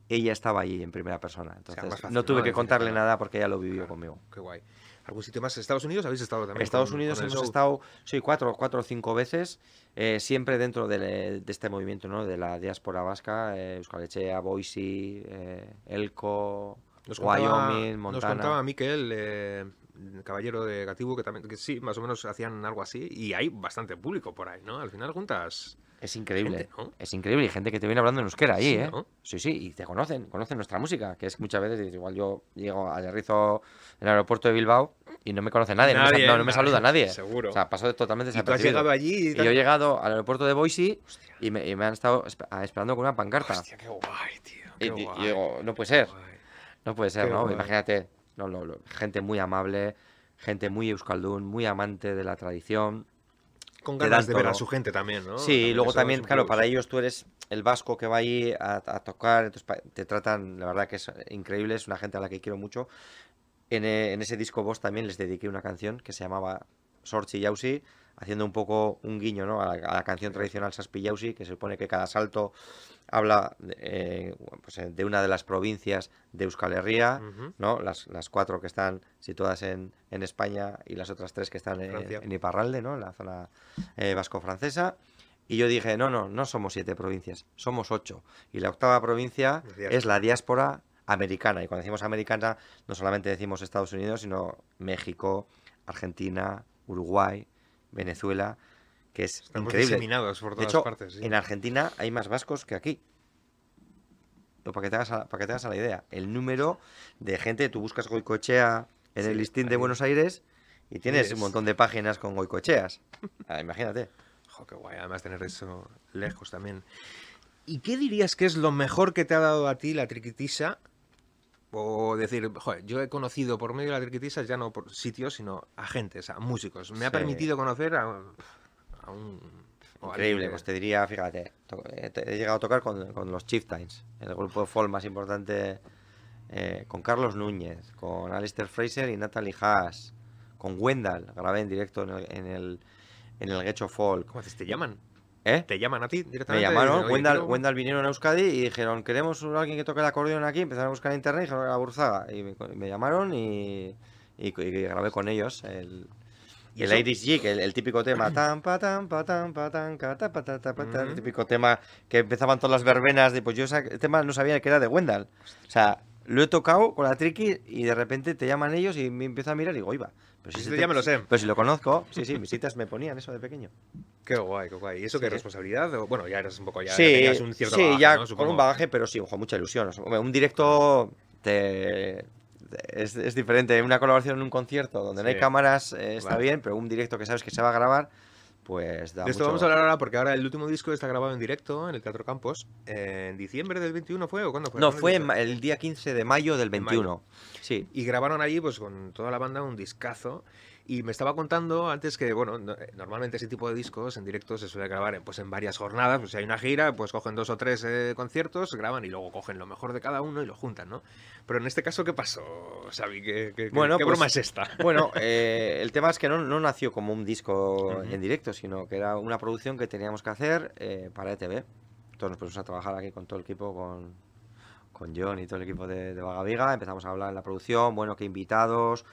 [0.09, 1.55] ella estaba allí en primera persona.
[1.57, 4.19] Entonces, no tuve que contarle nada porque ella lo vivió conmigo.
[4.33, 4.63] Qué guay.
[5.07, 5.57] ¿Algún sitio más?
[5.57, 6.63] ¿Estados Unidos habéis estado también?
[6.63, 9.61] Estados Unidos hemos estado, sí, cuatro, cuatro o cinco veces,
[9.95, 12.25] eh, siempre dentro de, este movimiento, ¿no?
[12.25, 16.79] De la diáspora vasca, eh, Euskal Echea, Boise, eh, Elko,
[17.19, 18.27] Wyoming, Montana.
[18.27, 19.65] Nos contaba Miquel, eh,
[20.25, 23.49] caballero de Gatibu, que también, que sí, más o menos hacían algo así, y hay
[23.49, 24.81] bastante público por ahí, ¿no?
[24.81, 26.69] Al final juntas es increíble.
[26.99, 27.47] Es increíble.
[27.47, 28.91] Y gente que te viene hablando en euskera ahí, ¿eh?
[29.23, 32.89] Sí, sí, y te conocen, conocen nuestra música, que es muchas veces, igual yo llego
[32.89, 33.63] a Aterrizo
[34.01, 34.95] en el aeropuerto de Bilbao
[35.25, 37.09] y no me conoce nadie, no, me, saluda nadie.
[37.09, 37.51] Seguro.
[37.51, 38.71] O sea, pasó totalmente desapercibido.
[38.71, 39.31] ¿Y tú has llegado allí?
[39.31, 41.01] Y, yo he llegado al aeropuerto de Boise
[41.41, 43.55] y me, han estado esperando con una pancarta.
[43.55, 44.65] Hostia, qué guay, tío.
[44.79, 44.91] y,
[45.23, 46.09] digo, no puede ser.
[46.85, 47.51] No puede ser, ¿no?
[47.51, 48.49] Imagínate, no,
[48.87, 49.97] gente muy amable,
[50.37, 53.07] gente muy euskaldun, muy amante de la tradición
[53.87, 55.39] con ganas de ver a su gente también, ¿no?
[55.39, 59.45] Sí, luego también, claro, para ellos tú eres el vasco que va ahí a, tocar,
[59.45, 62.57] entonces te tratan, la verdad que es increíble, es una gente a la que quiero
[62.57, 62.89] mucho.
[63.71, 66.67] En, eh, ese disco vos también les dediqué una canción que se llamaba
[67.07, 67.83] Sorchi Yausi,
[68.17, 69.63] haciendo un poco un guiño ¿no?
[69.63, 72.53] a, la, canción tradicional Saspi Yausi, que se supone que cada salto
[73.09, 77.21] habla eh, pues, de una de las provincias de Euskal Herria,
[77.59, 77.81] ¿no?
[77.81, 81.81] Las, las, cuatro que están situadas en, en, España y las otras tres que están
[81.81, 82.95] en, Iparralde, ¿no?
[82.95, 83.49] en la zona
[83.97, 84.97] eh, vasco-francesa.
[85.47, 88.25] Y yo dije, no, no, no somos siete provincias, somos ocho.
[88.53, 91.63] Y la octava provincia es la diáspora americana.
[91.63, 95.47] Y cuando decimos americana, no solamente decimos Estados Unidos, sino México,
[95.87, 97.47] Argentina, Uruguay,
[97.93, 98.59] Venezuela
[99.17, 99.97] que es increíble.
[99.97, 100.85] de hecho,
[101.23, 103.01] en Argentina hay más vascos que aquí.
[104.63, 106.05] Para que, te hagas para que te hagas la idea.
[106.11, 106.79] El número
[107.19, 110.43] de gente, tú buscas Goicoechea en el listín de Buenos Aires
[110.91, 113.01] y tienes un montón de páginas con Goicoecheas.
[113.49, 114.11] Ah, imagínate.
[114.69, 116.85] qué guay, además tener eso lejos también.
[117.65, 120.79] ¿Y qué dirías que es lo mejor que te ha dado a ti la triquitisa?
[121.73, 125.35] O decir, joder, yo he conocido por medio de la triquitisa ya no por sitios,
[125.35, 126.93] sino a gente, a músicos.
[126.93, 128.23] Me ha permitido conocer a
[130.03, 131.53] Increíble, pues te diría, fíjate,
[131.93, 135.81] eh, he llegado a tocar con, con los Chieftains, el grupo de folk más importante,
[136.51, 140.15] eh, con Carlos Núñez, con Alistair Fraser y Natalie Haas,
[140.59, 142.81] con Wendell, grabé en directo en el, en el,
[143.41, 144.27] en el Gecho Folk.
[144.27, 144.99] ¿Cómo ¿Te llaman?
[145.49, 145.63] ¿Eh?
[145.65, 146.67] ¿Te llaman a ti directamente?
[146.67, 150.43] Me llamaron, Wendell, Wendell, vinieron a Euskadi y dijeron, queremos alguien que toque el acordeón
[150.43, 152.27] aquí, empezaron a buscar en internet y dijeron, la Burzaga.
[152.35, 153.95] Y me, llamaron y,
[154.39, 156.09] y, grabé con ellos el,
[156.75, 160.33] y el Irish Jig, el, típico tema, tan, pa, tan, pa, tan, pa, tan, ta,
[160.33, 161.79] pa, ta, pa, el típico tema
[162.09, 164.89] que empezaban todas las verbenas de, pues yo ese tema no sabía que era de
[164.89, 165.23] Wendell.
[165.23, 169.11] O sea, lo he tocado con la triqui y de repente te llaman ellos y
[169.11, 170.11] me empiezo a mirar y digo, iba.
[170.43, 171.21] Pero si ya me lo sé.
[171.29, 173.71] Pero si lo conozco, sí, sí, mis citas me ponían eso de pequeño.
[174.25, 175.03] Qué guay, qué guay.
[175.03, 175.91] ¿Y eso qué responsabilidad?
[176.09, 178.87] Bueno, ya eres un poco, ya, sí, tenías un cierto Sí, ya con un bagaje,
[178.89, 179.91] pero sí, ojo, mucha ilusión.
[180.05, 181.13] un directo
[181.43, 182.25] te,
[182.89, 183.81] es, diferente.
[183.83, 187.19] Una colaboración en un concierto donde no hay cámaras eh, está bien, pero un directo
[187.19, 188.09] que sabes que se va a grabar,
[188.67, 191.33] pues da De esto vamos a hablar ahora porque ahora el último disco está grabado
[191.33, 192.67] en directo en el Teatro Campos.
[192.87, 194.81] ¿En diciembre del 21 fue o cuándo fue?
[194.81, 197.23] No, fue el día 15 de mayo del 21.
[197.61, 197.87] Sí.
[197.93, 200.45] Y grabaron allí pues con toda la banda un discazo.
[200.89, 204.57] Y me estaba contando antes que, bueno, eh, normalmente ese tipo de discos en directo
[204.57, 206.21] se suele grabar en, pues, en varias jornadas.
[206.21, 209.33] Pues si hay una gira, pues cogen dos o tres eh, conciertos, graban y luego
[209.33, 211.03] cogen lo mejor de cada uno y lo juntan, ¿no?
[211.45, 212.43] Pero en este caso, ¿qué pasó,
[212.91, 213.21] Xavi?
[213.21, 214.71] ¿Qué, bueno, ¿qué pues, broma es esta?
[214.81, 218.87] Bueno, eh, el tema es que no, no nació como un disco en directo, sino
[218.87, 221.65] que era una producción que teníamos que hacer para ETV.
[222.13, 224.15] Entonces nos pusimos a trabajar aquí con todo el equipo, con,
[224.93, 226.73] con John y todo el equipo de, de Vaga Viga.
[226.73, 229.05] Empezamos a hablar en la producción, bueno, qué invitados,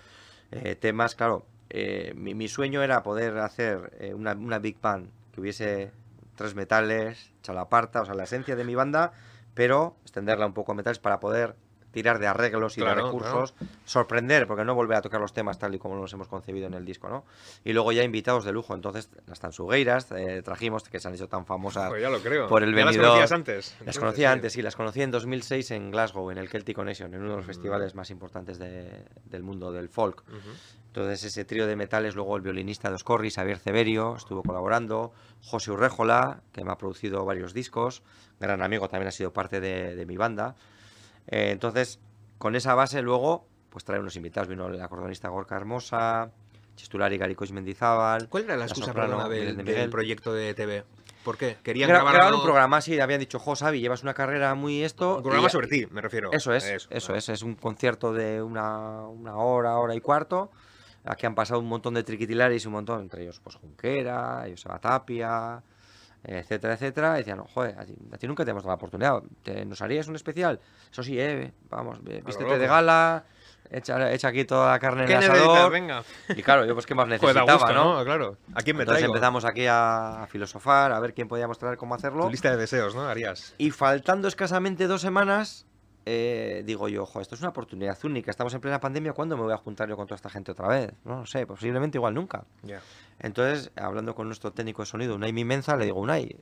[0.79, 5.41] temas, claro eh, mi, mi sueño era poder hacer eh, una, una big band que
[5.41, 5.91] hubiese
[6.35, 9.11] tres metales, chalaparta, o sea, la esencia de mi banda,
[9.55, 11.55] pero extenderla un poco a metales para poder
[11.93, 13.53] tirar de arreglos y Claro, de recursos,
[13.85, 16.73] sorprender, porque no volver a tocar los temas tal y como los hemos concebido en
[16.73, 17.23] el disco, ¿no?
[17.63, 21.29] Y luego ya invitados de lujo, entonces las tansugueiras eh, trajimos, que se han hecho
[21.29, 22.47] tan famosas Pues ya lo creo.
[22.49, 23.05] por el ¿Ya las venidor.
[23.11, 23.75] conocías antes?
[23.85, 24.33] las conocía sí.
[24.33, 27.35] antes, sí, las conocí en 2006 en Glasgow, en el Celtic Connection, en uno de
[27.37, 27.47] los Mm.
[27.47, 30.23] festivales más importantes de- del mundo del folk.
[30.87, 35.71] Entonces ese trío de metales, luego el violinista de Oscorri, Xavier Severio, estuvo colaborando, José
[35.71, 38.03] Urréjola, que me ha producido varios discos,
[38.39, 40.55] gran amigo, también ha sido parte de, de mi banda.
[41.27, 41.99] Eh, entonces,
[42.37, 46.31] con esa base luego, pues trae unos invitados, vino el acordeonista Gorka Hermosa,
[46.75, 48.29] Chistulari Garicois Mendizábal.
[48.29, 50.83] ¿Cuál era la la excusa, soprano perdona, del, de del proyecto de TV?
[51.23, 51.57] ¿Por qué?
[51.63, 55.17] ¿Querían Gra- grabar, un programa así, habían dicho, jo, Xavi, llevas una carrera muy esto.
[55.17, 56.31] Un programa y- sobre ti, me refiero.
[56.33, 57.19] Eso es, eso, vale.
[57.19, 60.51] es, es un concierto de una, una hora, hora y cuarto.
[61.05, 65.63] Aquí han pasado un montón de triquitilaris, un montón, entre ellos pues Junquera, Joseba Tapia,
[66.23, 67.15] etcétera, etcétera.
[67.15, 69.21] Y decían, "No, joder, a ti, a ti nunca te hemos dado la oportunidad.
[69.43, 70.59] ¿Te- ¿Nos harías un especial?
[70.91, 73.23] Eso sí, eh, vamos, vístete de gala,
[73.69, 75.71] echa, echa aquí toda la carne en ¿Qué el asador.
[75.71, 76.03] Venga.
[76.29, 77.97] Y claro, yo pues qué más Pues necesitaba, da gusto, ¿no?
[77.99, 78.03] ¿no?
[78.05, 78.37] Claro.
[78.55, 79.15] ¿A quién me Entonces traigo?
[79.15, 82.23] empezamos aquí a, a filosofar, a ver quién podíamos traer, cómo hacerlo.
[82.25, 83.07] Tu lista de deseos, ¿no?
[83.07, 83.53] Harías.
[83.57, 85.65] Y faltando escasamente dos semanas,
[86.05, 88.29] eh, digo yo, ojo, esto es una oportunidad única.
[88.29, 90.67] Estamos en plena pandemia, ¿cuándo me voy a juntar yo con toda esta gente otra
[90.67, 90.91] vez?
[91.05, 92.43] No lo sé, posiblemente igual nunca.
[92.61, 92.81] Ya.
[93.19, 96.35] Entonces, hablando con nuestro técnico de sonido, Unai Mimenza, le digo, Unai,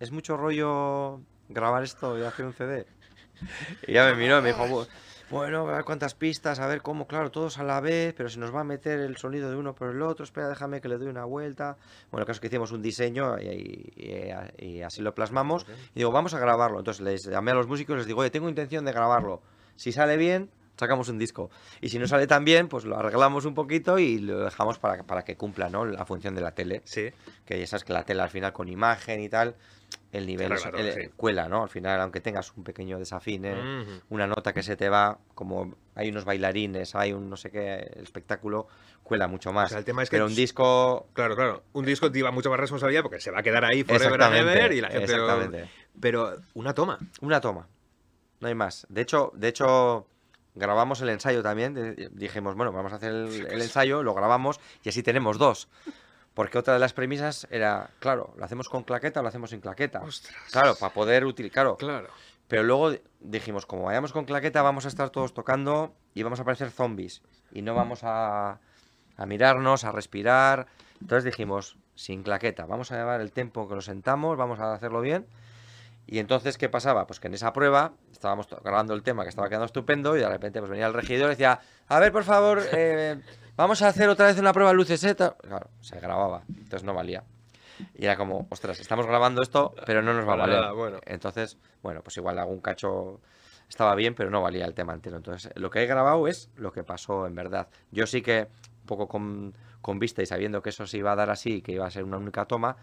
[0.00, 2.86] ¿es mucho rollo grabar esto y hacer un CD?
[3.86, 4.86] Y ya me miró y me dijo, "Bu-
[5.28, 8.38] bueno, a ver cuántas pistas, a ver cómo, claro, todos a la vez, pero se
[8.38, 10.98] nos va a meter el sonido de uno por el otro, espera, déjame que le
[10.98, 11.76] doy una vuelta.
[12.10, 15.66] Bueno, el caso es que hicimos un diseño y, y- y así lo plasmamos.
[15.94, 16.78] Y digo, vamos a grabarlo.
[16.78, 19.42] Entonces les llamé a los músicos y les digo, oye, tengo intención de grabarlo.
[19.74, 21.50] Si sale bien, sacamos un disco.
[21.80, 25.02] Y si no sale tan bien, pues lo arreglamos un poquito y lo dejamos para,
[25.04, 25.84] para que cumpla ¿no?
[25.84, 26.82] la función de la tele.
[26.84, 27.10] Sí.
[27.44, 29.56] Que ya sabes que la tele al final con imagen y tal,
[30.12, 31.08] el nivel el- sí.
[31.16, 31.62] cuela, ¿no?
[31.62, 33.54] Al final, aunque tengas un pequeño desafine,
[34.10, 37.92] una nota que se te va, como hay unos bailarines, hay un no sé qué,
[38.02, 38.66] espectáculo
[39.02, 39.66] cuela mucho más.
[39.66, 41.06] O sea, el tema es que Pero un disco...
[41.12, 41.62] Claro, claro.
[41.74, 44.34] Un disco te lleva mucha más responsabilidad porque se va a quedar ahí forever and
[44.36, 45.16] ever y la gente...
[45.16, 45.70] lo- exactamente.
[46.00, 46.98] Pero una toma.
[47.20, 47.68] Una toma.
[48.40, 48.84] No hay más.
[48.90, 50.08] De hecho, de hecho
[50.56, 51.74] grabamos el ensayo también.
[51.74, 55.68] de- Dijimos, bueno, vamos a hacer el, el ensayo, lo grabamos y así tenemos dos.
[56.34, 59.60] Porque otra de las premisas era, claro, ¿lo hacemos con claqueta o lo hacemos sin
[59.60, 60.00] claqueta?
[60.02, 60.36] Ostras.
[60.52, 61.54] Claro, para poder utilizar.
[61.54, 62.08] Claro, Claro.
[62.48, 66.38] pero luego di- dijimos, como vayamos con claqueta, vamos a estar todos tocando y vamos
[66.40, 67.22] a parecer zombies.
[67.52, 68.58] Y no vamos a,
[69.16, 70.66] a mirarnos, a respirar.
[71.00, 75.00] Entonces dijimos, sin claqueta, vamos a llevar el tempo que lo sentamos, vamos a hacerlo
[75.00, 75.26] bien.
[76.06, 77.06] Y entonces, ¿qué pasaba?
[77.06, 77.92] Pues que en esa prueba
[78.26, 81.28] estábamos grabando el tema que estaba quedando estupendo y de repente pues venía el regidor
[81.28, 83.20] y decía, a ver, por favor, eh,
[83.56, 85.14] vamos a hacer otra vez una prueba luces, ¿eh?".
[85.14, 87.22] Claro, se grababa, entonces no valía.
[87.94, 90.60] Y era como, ostras, estamos grabando esto, pero no nos va a valer.
[90.60, 90.98] nada, bueno.
[91.04, 93.20] Entonces, bueno, pues igual algún cacho
[93.68, 95.18] estaba bien, pero no valía el tema entero.
[95.18, 97.68] Entonces, lo que he grabado es lo que pasó en verdad.
[97.92, 98.48] Yo sí que,
[98.80, 101.72] un poco con, con vista y sabiendo que eso se iba a dar así, que
[101.72, 102.76] iba a ser una única toma,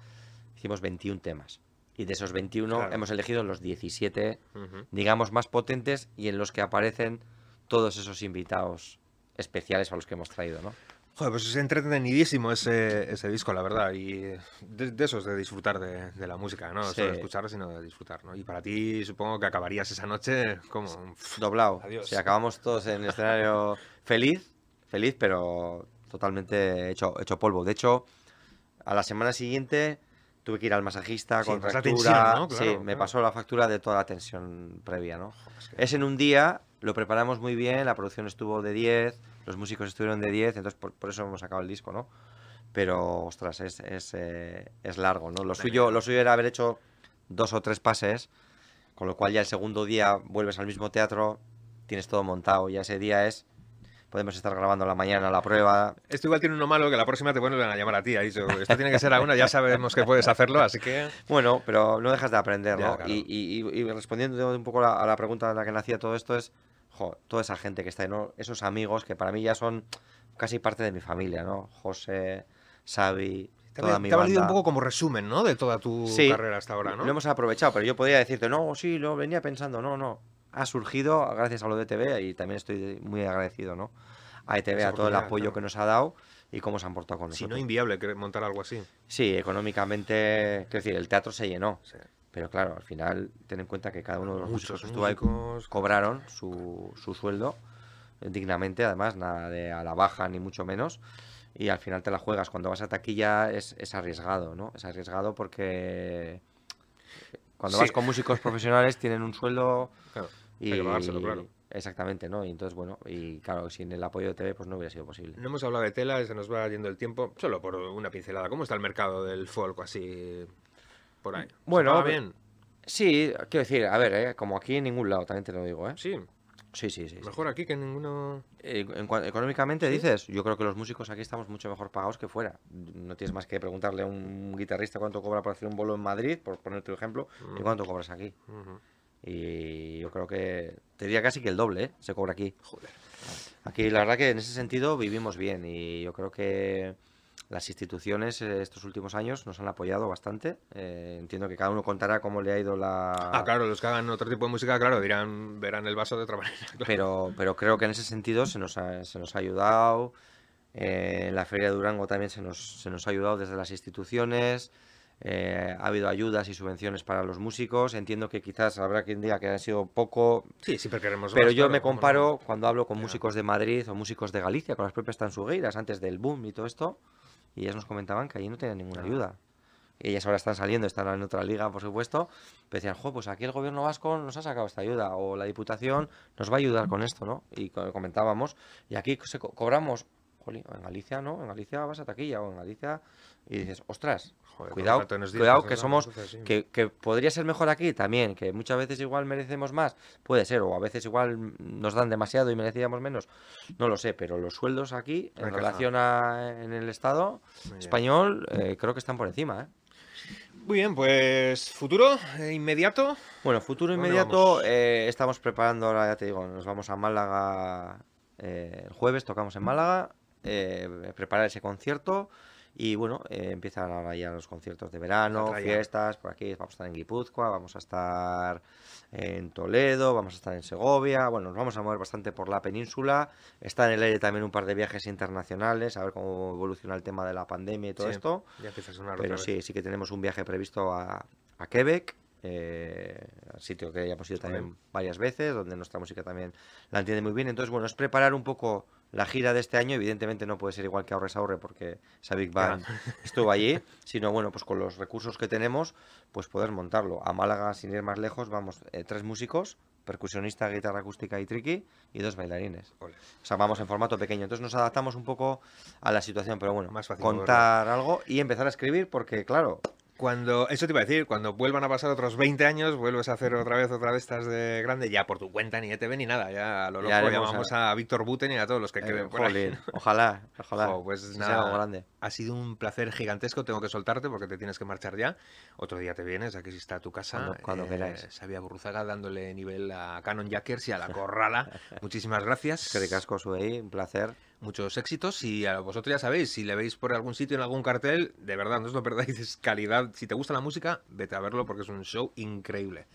[0.56, 1.60] hicimos 21 temas.
[1.96, 2.94] Y de esos 21 Claro.
[2.94, 4.86] hemos elegido los 17, Ujú.
[4.92, 7.20] digamos, más potentes y en los que aparecen
[7.68, 9.00] todos esos invitados
[9.38, 10.74] especiales a los que hemos traído, ¿no?
[11.16, 13.92] Joder, pues es entretenidísimo ese, ese disco, la verdad.
[13.94, 14.14] Y
[14.62, 16.96] de, de eso es de disfrutar de, de la música, no Sí.
[17.02, 18.36] solo escuchar, sino de disfrutar, ¿no?
[18.36, 21.16] Y para ti supongo que acabarías esa noche como...
[21.38, 21.82] Doblado.
[21.84, 22.08] Adiós.
[22.10, 24.52] Si acabamos todos en el escenario feliz,
[24.88, 27.64] feliz, pero totalmente hecho, hecho polvo.
[27.64, 28.06] De hecho,
[28.84, 30.00] a la semana siguiente
[30.44, 32.12] tuve que ir al masajista Sí, con pues la fractura.
[32.34, 32.50] tensión, ¿no?
[32.50, 35.34] sí, Claro, me pasó la factura de toda la tensión previa, ¿no?
[35.60, 39.20] es que- Es en un día, lo preparamos muy bien, la producción estuvo de 10,
[39.46, 42.08] los músicos estuvieron de 10, entonces por, por eso hemos sacado el disco, ¿no?
[42.74, 45.44] Pero, ostras, es, es, eh, es largo, ¿no?
[45.44, 46.80] Lo suyo, lo suyo era haber hecho
[47.30, 48.30] dos o tres pases,
[48.96, 51.40] con lo cual ya el segundo día vuelves al mismo teatro,
[51.88, 53.46] tienes todo montado, ya ese día es...
[54.14, 55.96] Podemos estar grabando la mañana la prueba.
[56.08, 58.16] Esto igual tiene uno malo que la próxima te vuelven a llamar a ti.
[58.16, 61.10] Ha dicho, esto tiene que ser a una, ya sabemos que puedes hacerlo, así que...
[61.28, 62.96] Bueno, pero no dejas de aprender, Ya, ¿no?
[62.98, 63.12] claro.
[63.12, 66.38] Y, y- y- respondiendo un poco a la pregunta de la que nacía todo esto
[66.38, 66.52] es,
[66.92, 68.36] jo, toda esa gente que está ahí, ¿no?
[68.38, 69.84] Esos amigos que para mí ya son
[70.38, 71.72] casi parte de mi familia, ¿no?
[71.82, 72.46] José,
[72.86, 75.44] Xavi, Te toda mi te ha valido un poco como resumen, ¿no?
[75.44, 77.04] De toda tu Sí, carrera hasta ahora, ¿no?
[77.04, 80.20] Lo hemos aprovechado, pero yo podría decirte, no, sí, lo venía pensando, no, no.
[80.54, 83.92] Ha surgido gracias a lo de TV y también estoy muy agradecido, ¿no?
[84.46, 85.54] A ETV, a todo el apoyo claro.
[85.54, 86.16] que nos ha dado
[86.52, 87.58] y cómo se han portado con Si nosotros.
[87.58, 88.82] no, inviable montar algo así.
[89.08, 91.80] Sí, económicamente, quiero decir, el teatro se llenó.
[91.84, 91.98] Sí.
[92.32, 94.88] Pero claro, al final, ten en cuenta que cada uno de los músicos Muchos que
[94.88, 95.68] estuvo ahí músicos...
[95.70, 97.56] cobraron su, su sueldo
[98.22, 101.00] eh, dignamente, además, nada de a la baja ni mucho menos.
[101.56, 102.50] y al final te la juegas.
[102.50, 104.72] Cuando vas a taquilla es, es arriesgado, ¿no?
[104.76, 106.42] Es arriesgado porque
[107.58, 107.84] cuando Sí.
[107.84, 110.30] vas con músicos profesionales tienen un sueldo Claro,
[110.68, 111.48] y hay que pagárselo, claro.
[111.70, 112.46] exactamente, ¿no?
[112.46, 115.36] Y entonces bueno, y claro, sin el apoyo de TV pues no hubiera sido posible.
[115.38, 117.34] No hemos hablado de tela, se nos va yendo el tiempo.
[117.38, 118.50] Solo por una pincelada.
[118.50, 120.46] ¿Cómo está el mercado del folk así
[121.22, 121.48] por ahí?
[121.48, 122.34] ¿Se Bueno, bien.
[122.86, 124.36] Sí, quiero decir, a ver, ¿eh?
[124.36, 125.94] como aquí en ningún lado, también te lo digo, ¿eh?
[125.96, 126.16] Sí,
[126.74, 127.18] Sí, sí, sí.
[127.20, 127.26] sí.
[127.26, 128.44] mejor aquí que en ninguno.
[128.60, 129.94] Eh, en económicamente ¿Sí?
[129.94, 132.60] dices, yo creo que los músicos aquí estamos mucho mejor pagados que fuera.
[132.72, 136.02] No tienes más que preguntarle a un guitarrista cuánto cobra por hacer un bolo en
[136.02, 137.64] Madrid, por ponerte un ejemplo, y Mm.
[137.64, 138.34] cuánto cobras aquí.
[138.48, 138.80] Ujú.
[139.26, 141.92] Y yo creo que te diría casi que el doble, ¿eh?
[142.00, 142.54] Se cobra aquí.
[142.62, 142.90] Joder.
[143.66, 146.96] Aquí la verdad que en ese sentido vivimos bien y yo creo que
[147.50, 150.58] las instituciones eh, estos últimos años nos han apoyado bastante.
[150.74, 153.14] Eh, entiendo que cada uno contará cómo le ha ido la...
[153.14, 156.24] Ah, claro, los que hagan otro tipo de música, claro, dirán, verán el vaso de
[156.24, 156.58] otra manera.
[156.58, 156.86] claro.
[156.86, 160.14] pero, pero creo que en ese sentido se nos ha, se nos ha ayudado.
[160.74, 163.72] eh, en la Feria de Durango también se nos, se nos ha ayudado desde las
[163.72, 164.72] instituciones.
[165.22, 167.94] Eh, ha habido ayudas y subvenciones para los músicos.
[167.94, 171.54] Entiendo que quizás habrá quien diga que ha sido poco, Sí, siempre queremos pero más,
[171.56, 171.84] yo claro, me no.
[171.84, 175.76] comparo cuando hablo con músicos de Madrid o músicos de Galicia, con las propias tansugueiras,
[175.78, 177.00] antes del boom y todo esto,
[177.56, 179.06] y ellas nos comentaban que allí no tenían ninguna Ah.
[179.06, 179.36] ayuda.
[180.00, 182.28] Ellas ahora están saliendo, están en otra liga, por supuesto,
[182.68, 185.46] pero decían, jo, pues aquí el gobierno vasco nos ha sacado esta ayuda, o la
[185.46, 187.44] diputación nos va a ayudar con esto, ¿no?
[187.56, 188.58] Y co- comentábamos,
[188.90, 190.06] y aquí se co- cobramos,
[190.44, 193.02] jolín, en Galicia no, en Galicia vas a taquilla, o en Galicia,
[193.48, 196.10] y dices, ostras, Joder, cuidado, cuidado que somos,
[196.46, 200.62] que, que podría ser mejor aquí también, que muchas veces igual merecemos más, puede ser,
[200.62, 203.28] o a veces igual nos dan demasiado y merecíamos menos,
[203.80, 205.56] no lo sé, pero los sueldos aquí, en Encaja.
[205.58, 207.42] relación a en el Estado
[207.80, 209.68] español, eh, creo que están por encima, ¿eh?
[210.66, 213.18] Muy bien, pues futuro eh, inmediato.
[213.44, 217.98] Bueno, futuro ¿Dónde inmediato, eh, estamos preparando, ahora ya te digo, nos vamos a Málaga
[218.38, 220.12] eh, el jueves, tocamos en Málaga,
[220.44, 222.30] eh, preparar ese concierto
[222.76, 226.74] y bueno, eh, empiezan ahora ya los conciertos de verano, fiestas, por aquí vamos a
[226.74, 228.62] estar en Guipúzcoa, vamos a estar
[229.12, 232.62] en Toledo, vamos a estar en Segovia, bueno, nos vamos a mover bastante por la
[232.62, 233.30] península,
[233.62, 237.04] está en el aire también un par de viajes internacionales, a ver cómo evoluciona el
[237.04, 238.44] tema de la pandemia y todo Sí, esto.
[238.62, 239.66] Ya empieza a sonar Pero otra sí, vez.
[239.66, 241.26] sí que tenemos un viaje previsto a,
[241.60, 243.28] a Quebec, eh,
[243.60, 246.54] sitio que ya hemos ido también varias veces, donde nuestra música también
[246.92, 247.48] la entiende muy bien.
[247.48, 249.96] Entonces, bueno, es preparar un poco la gira de este año.
[249.96, 252.52] Evidentemente no puede ser igual que Ahorres Ahorre, porque esa Big
[253.24, 255.96] estuvo allí, sino bueno, pues con los recursos que tenemos,
[256.32, 257.26] pues poder montarlo.
[257.26, 261.86] A Málaga, sin ir más lejos, vamos eh, tres músicos, percusionista, guitarra acústica y triqui,
[262.12, 262.94] y dos bailarines.
[263.00, 263.14] Ole.
[263.42, 264.44] O sea, vamos en formato pequeño.
[264.44, 265.62] Entonces nos adaptamos un poco
[266.02, 269.80] a la situación, pero bueno, Más fácil contar algo y empezar a escribir, porque claro,
[270.18, 273.34] Cuando, eso te iba a decir, cuando vuelvan a pasar otros 20 años, vuelves a
[273.34, 276.26] hacer otra vez otra de estas de grande, ya por tu cuenta, ni ETV ni
[276.26, 279.04] nada, ya a lo Ya llamamos a, Víctor Buten y a todos los que eh,
[279.04, 279.74] queden por ahí.
[279.92, 280.94] ojalá, ojalá.
[281.04, 282.06] Pues nada, grande.
[282.22, 285.36] ha sido un placer gigantesco, tengo que soltarte porque te tienes que marchar ya.
[285.78, 287.38] Otro día te vienes, aquí está tu casa.
[287.38, 288.28] Cuando- cuando queráis.
[288.30, 291.70] Sabía Burruzaga dándole nivel a Canon Jackers y a la Corrala.
[292.02, 292.90] Muchísimas gracias.
[292.92, 294.36] Que ricasco ahí, un placer.
[294.64, 297.84] Muchos éxitos y a vosotros ya sabéis, si le veis por algún sitio en algún
[297.84, 300.12] cartel, de verdad, no os lo perdáis, es calidad.
[300.16, 303.06] Si te gusta la música, vete a verlo porque es un show increíble.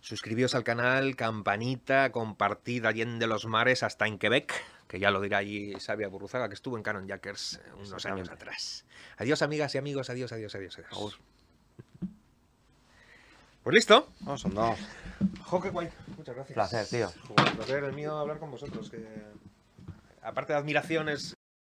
[0.00, 4.52] Suscribíos al canal, campanita, compartid Allende los Mares hasta en Quebec,
[4.88, 8.84] que ya lo dirá allí Sabia Burruzaga, que estuvo en Canon Jackers unos años atrás.
[9.16, 11.20] Adiós, amigas y amigos, adiós, adiós, adiós, adiós.
[13.62, 14.08] Pues listo.
[14.22, 14.76] No, son dos.
[15.44, 15.88] Jo, qué guay.
[16.16, 16.54] Muchas gracias.
[16.54, 17.08] Placer, tío.
[17.28, 19.06] Jo, placer el mío hablar con vosotros, que
[20.22, 21.34] aparte de admiración es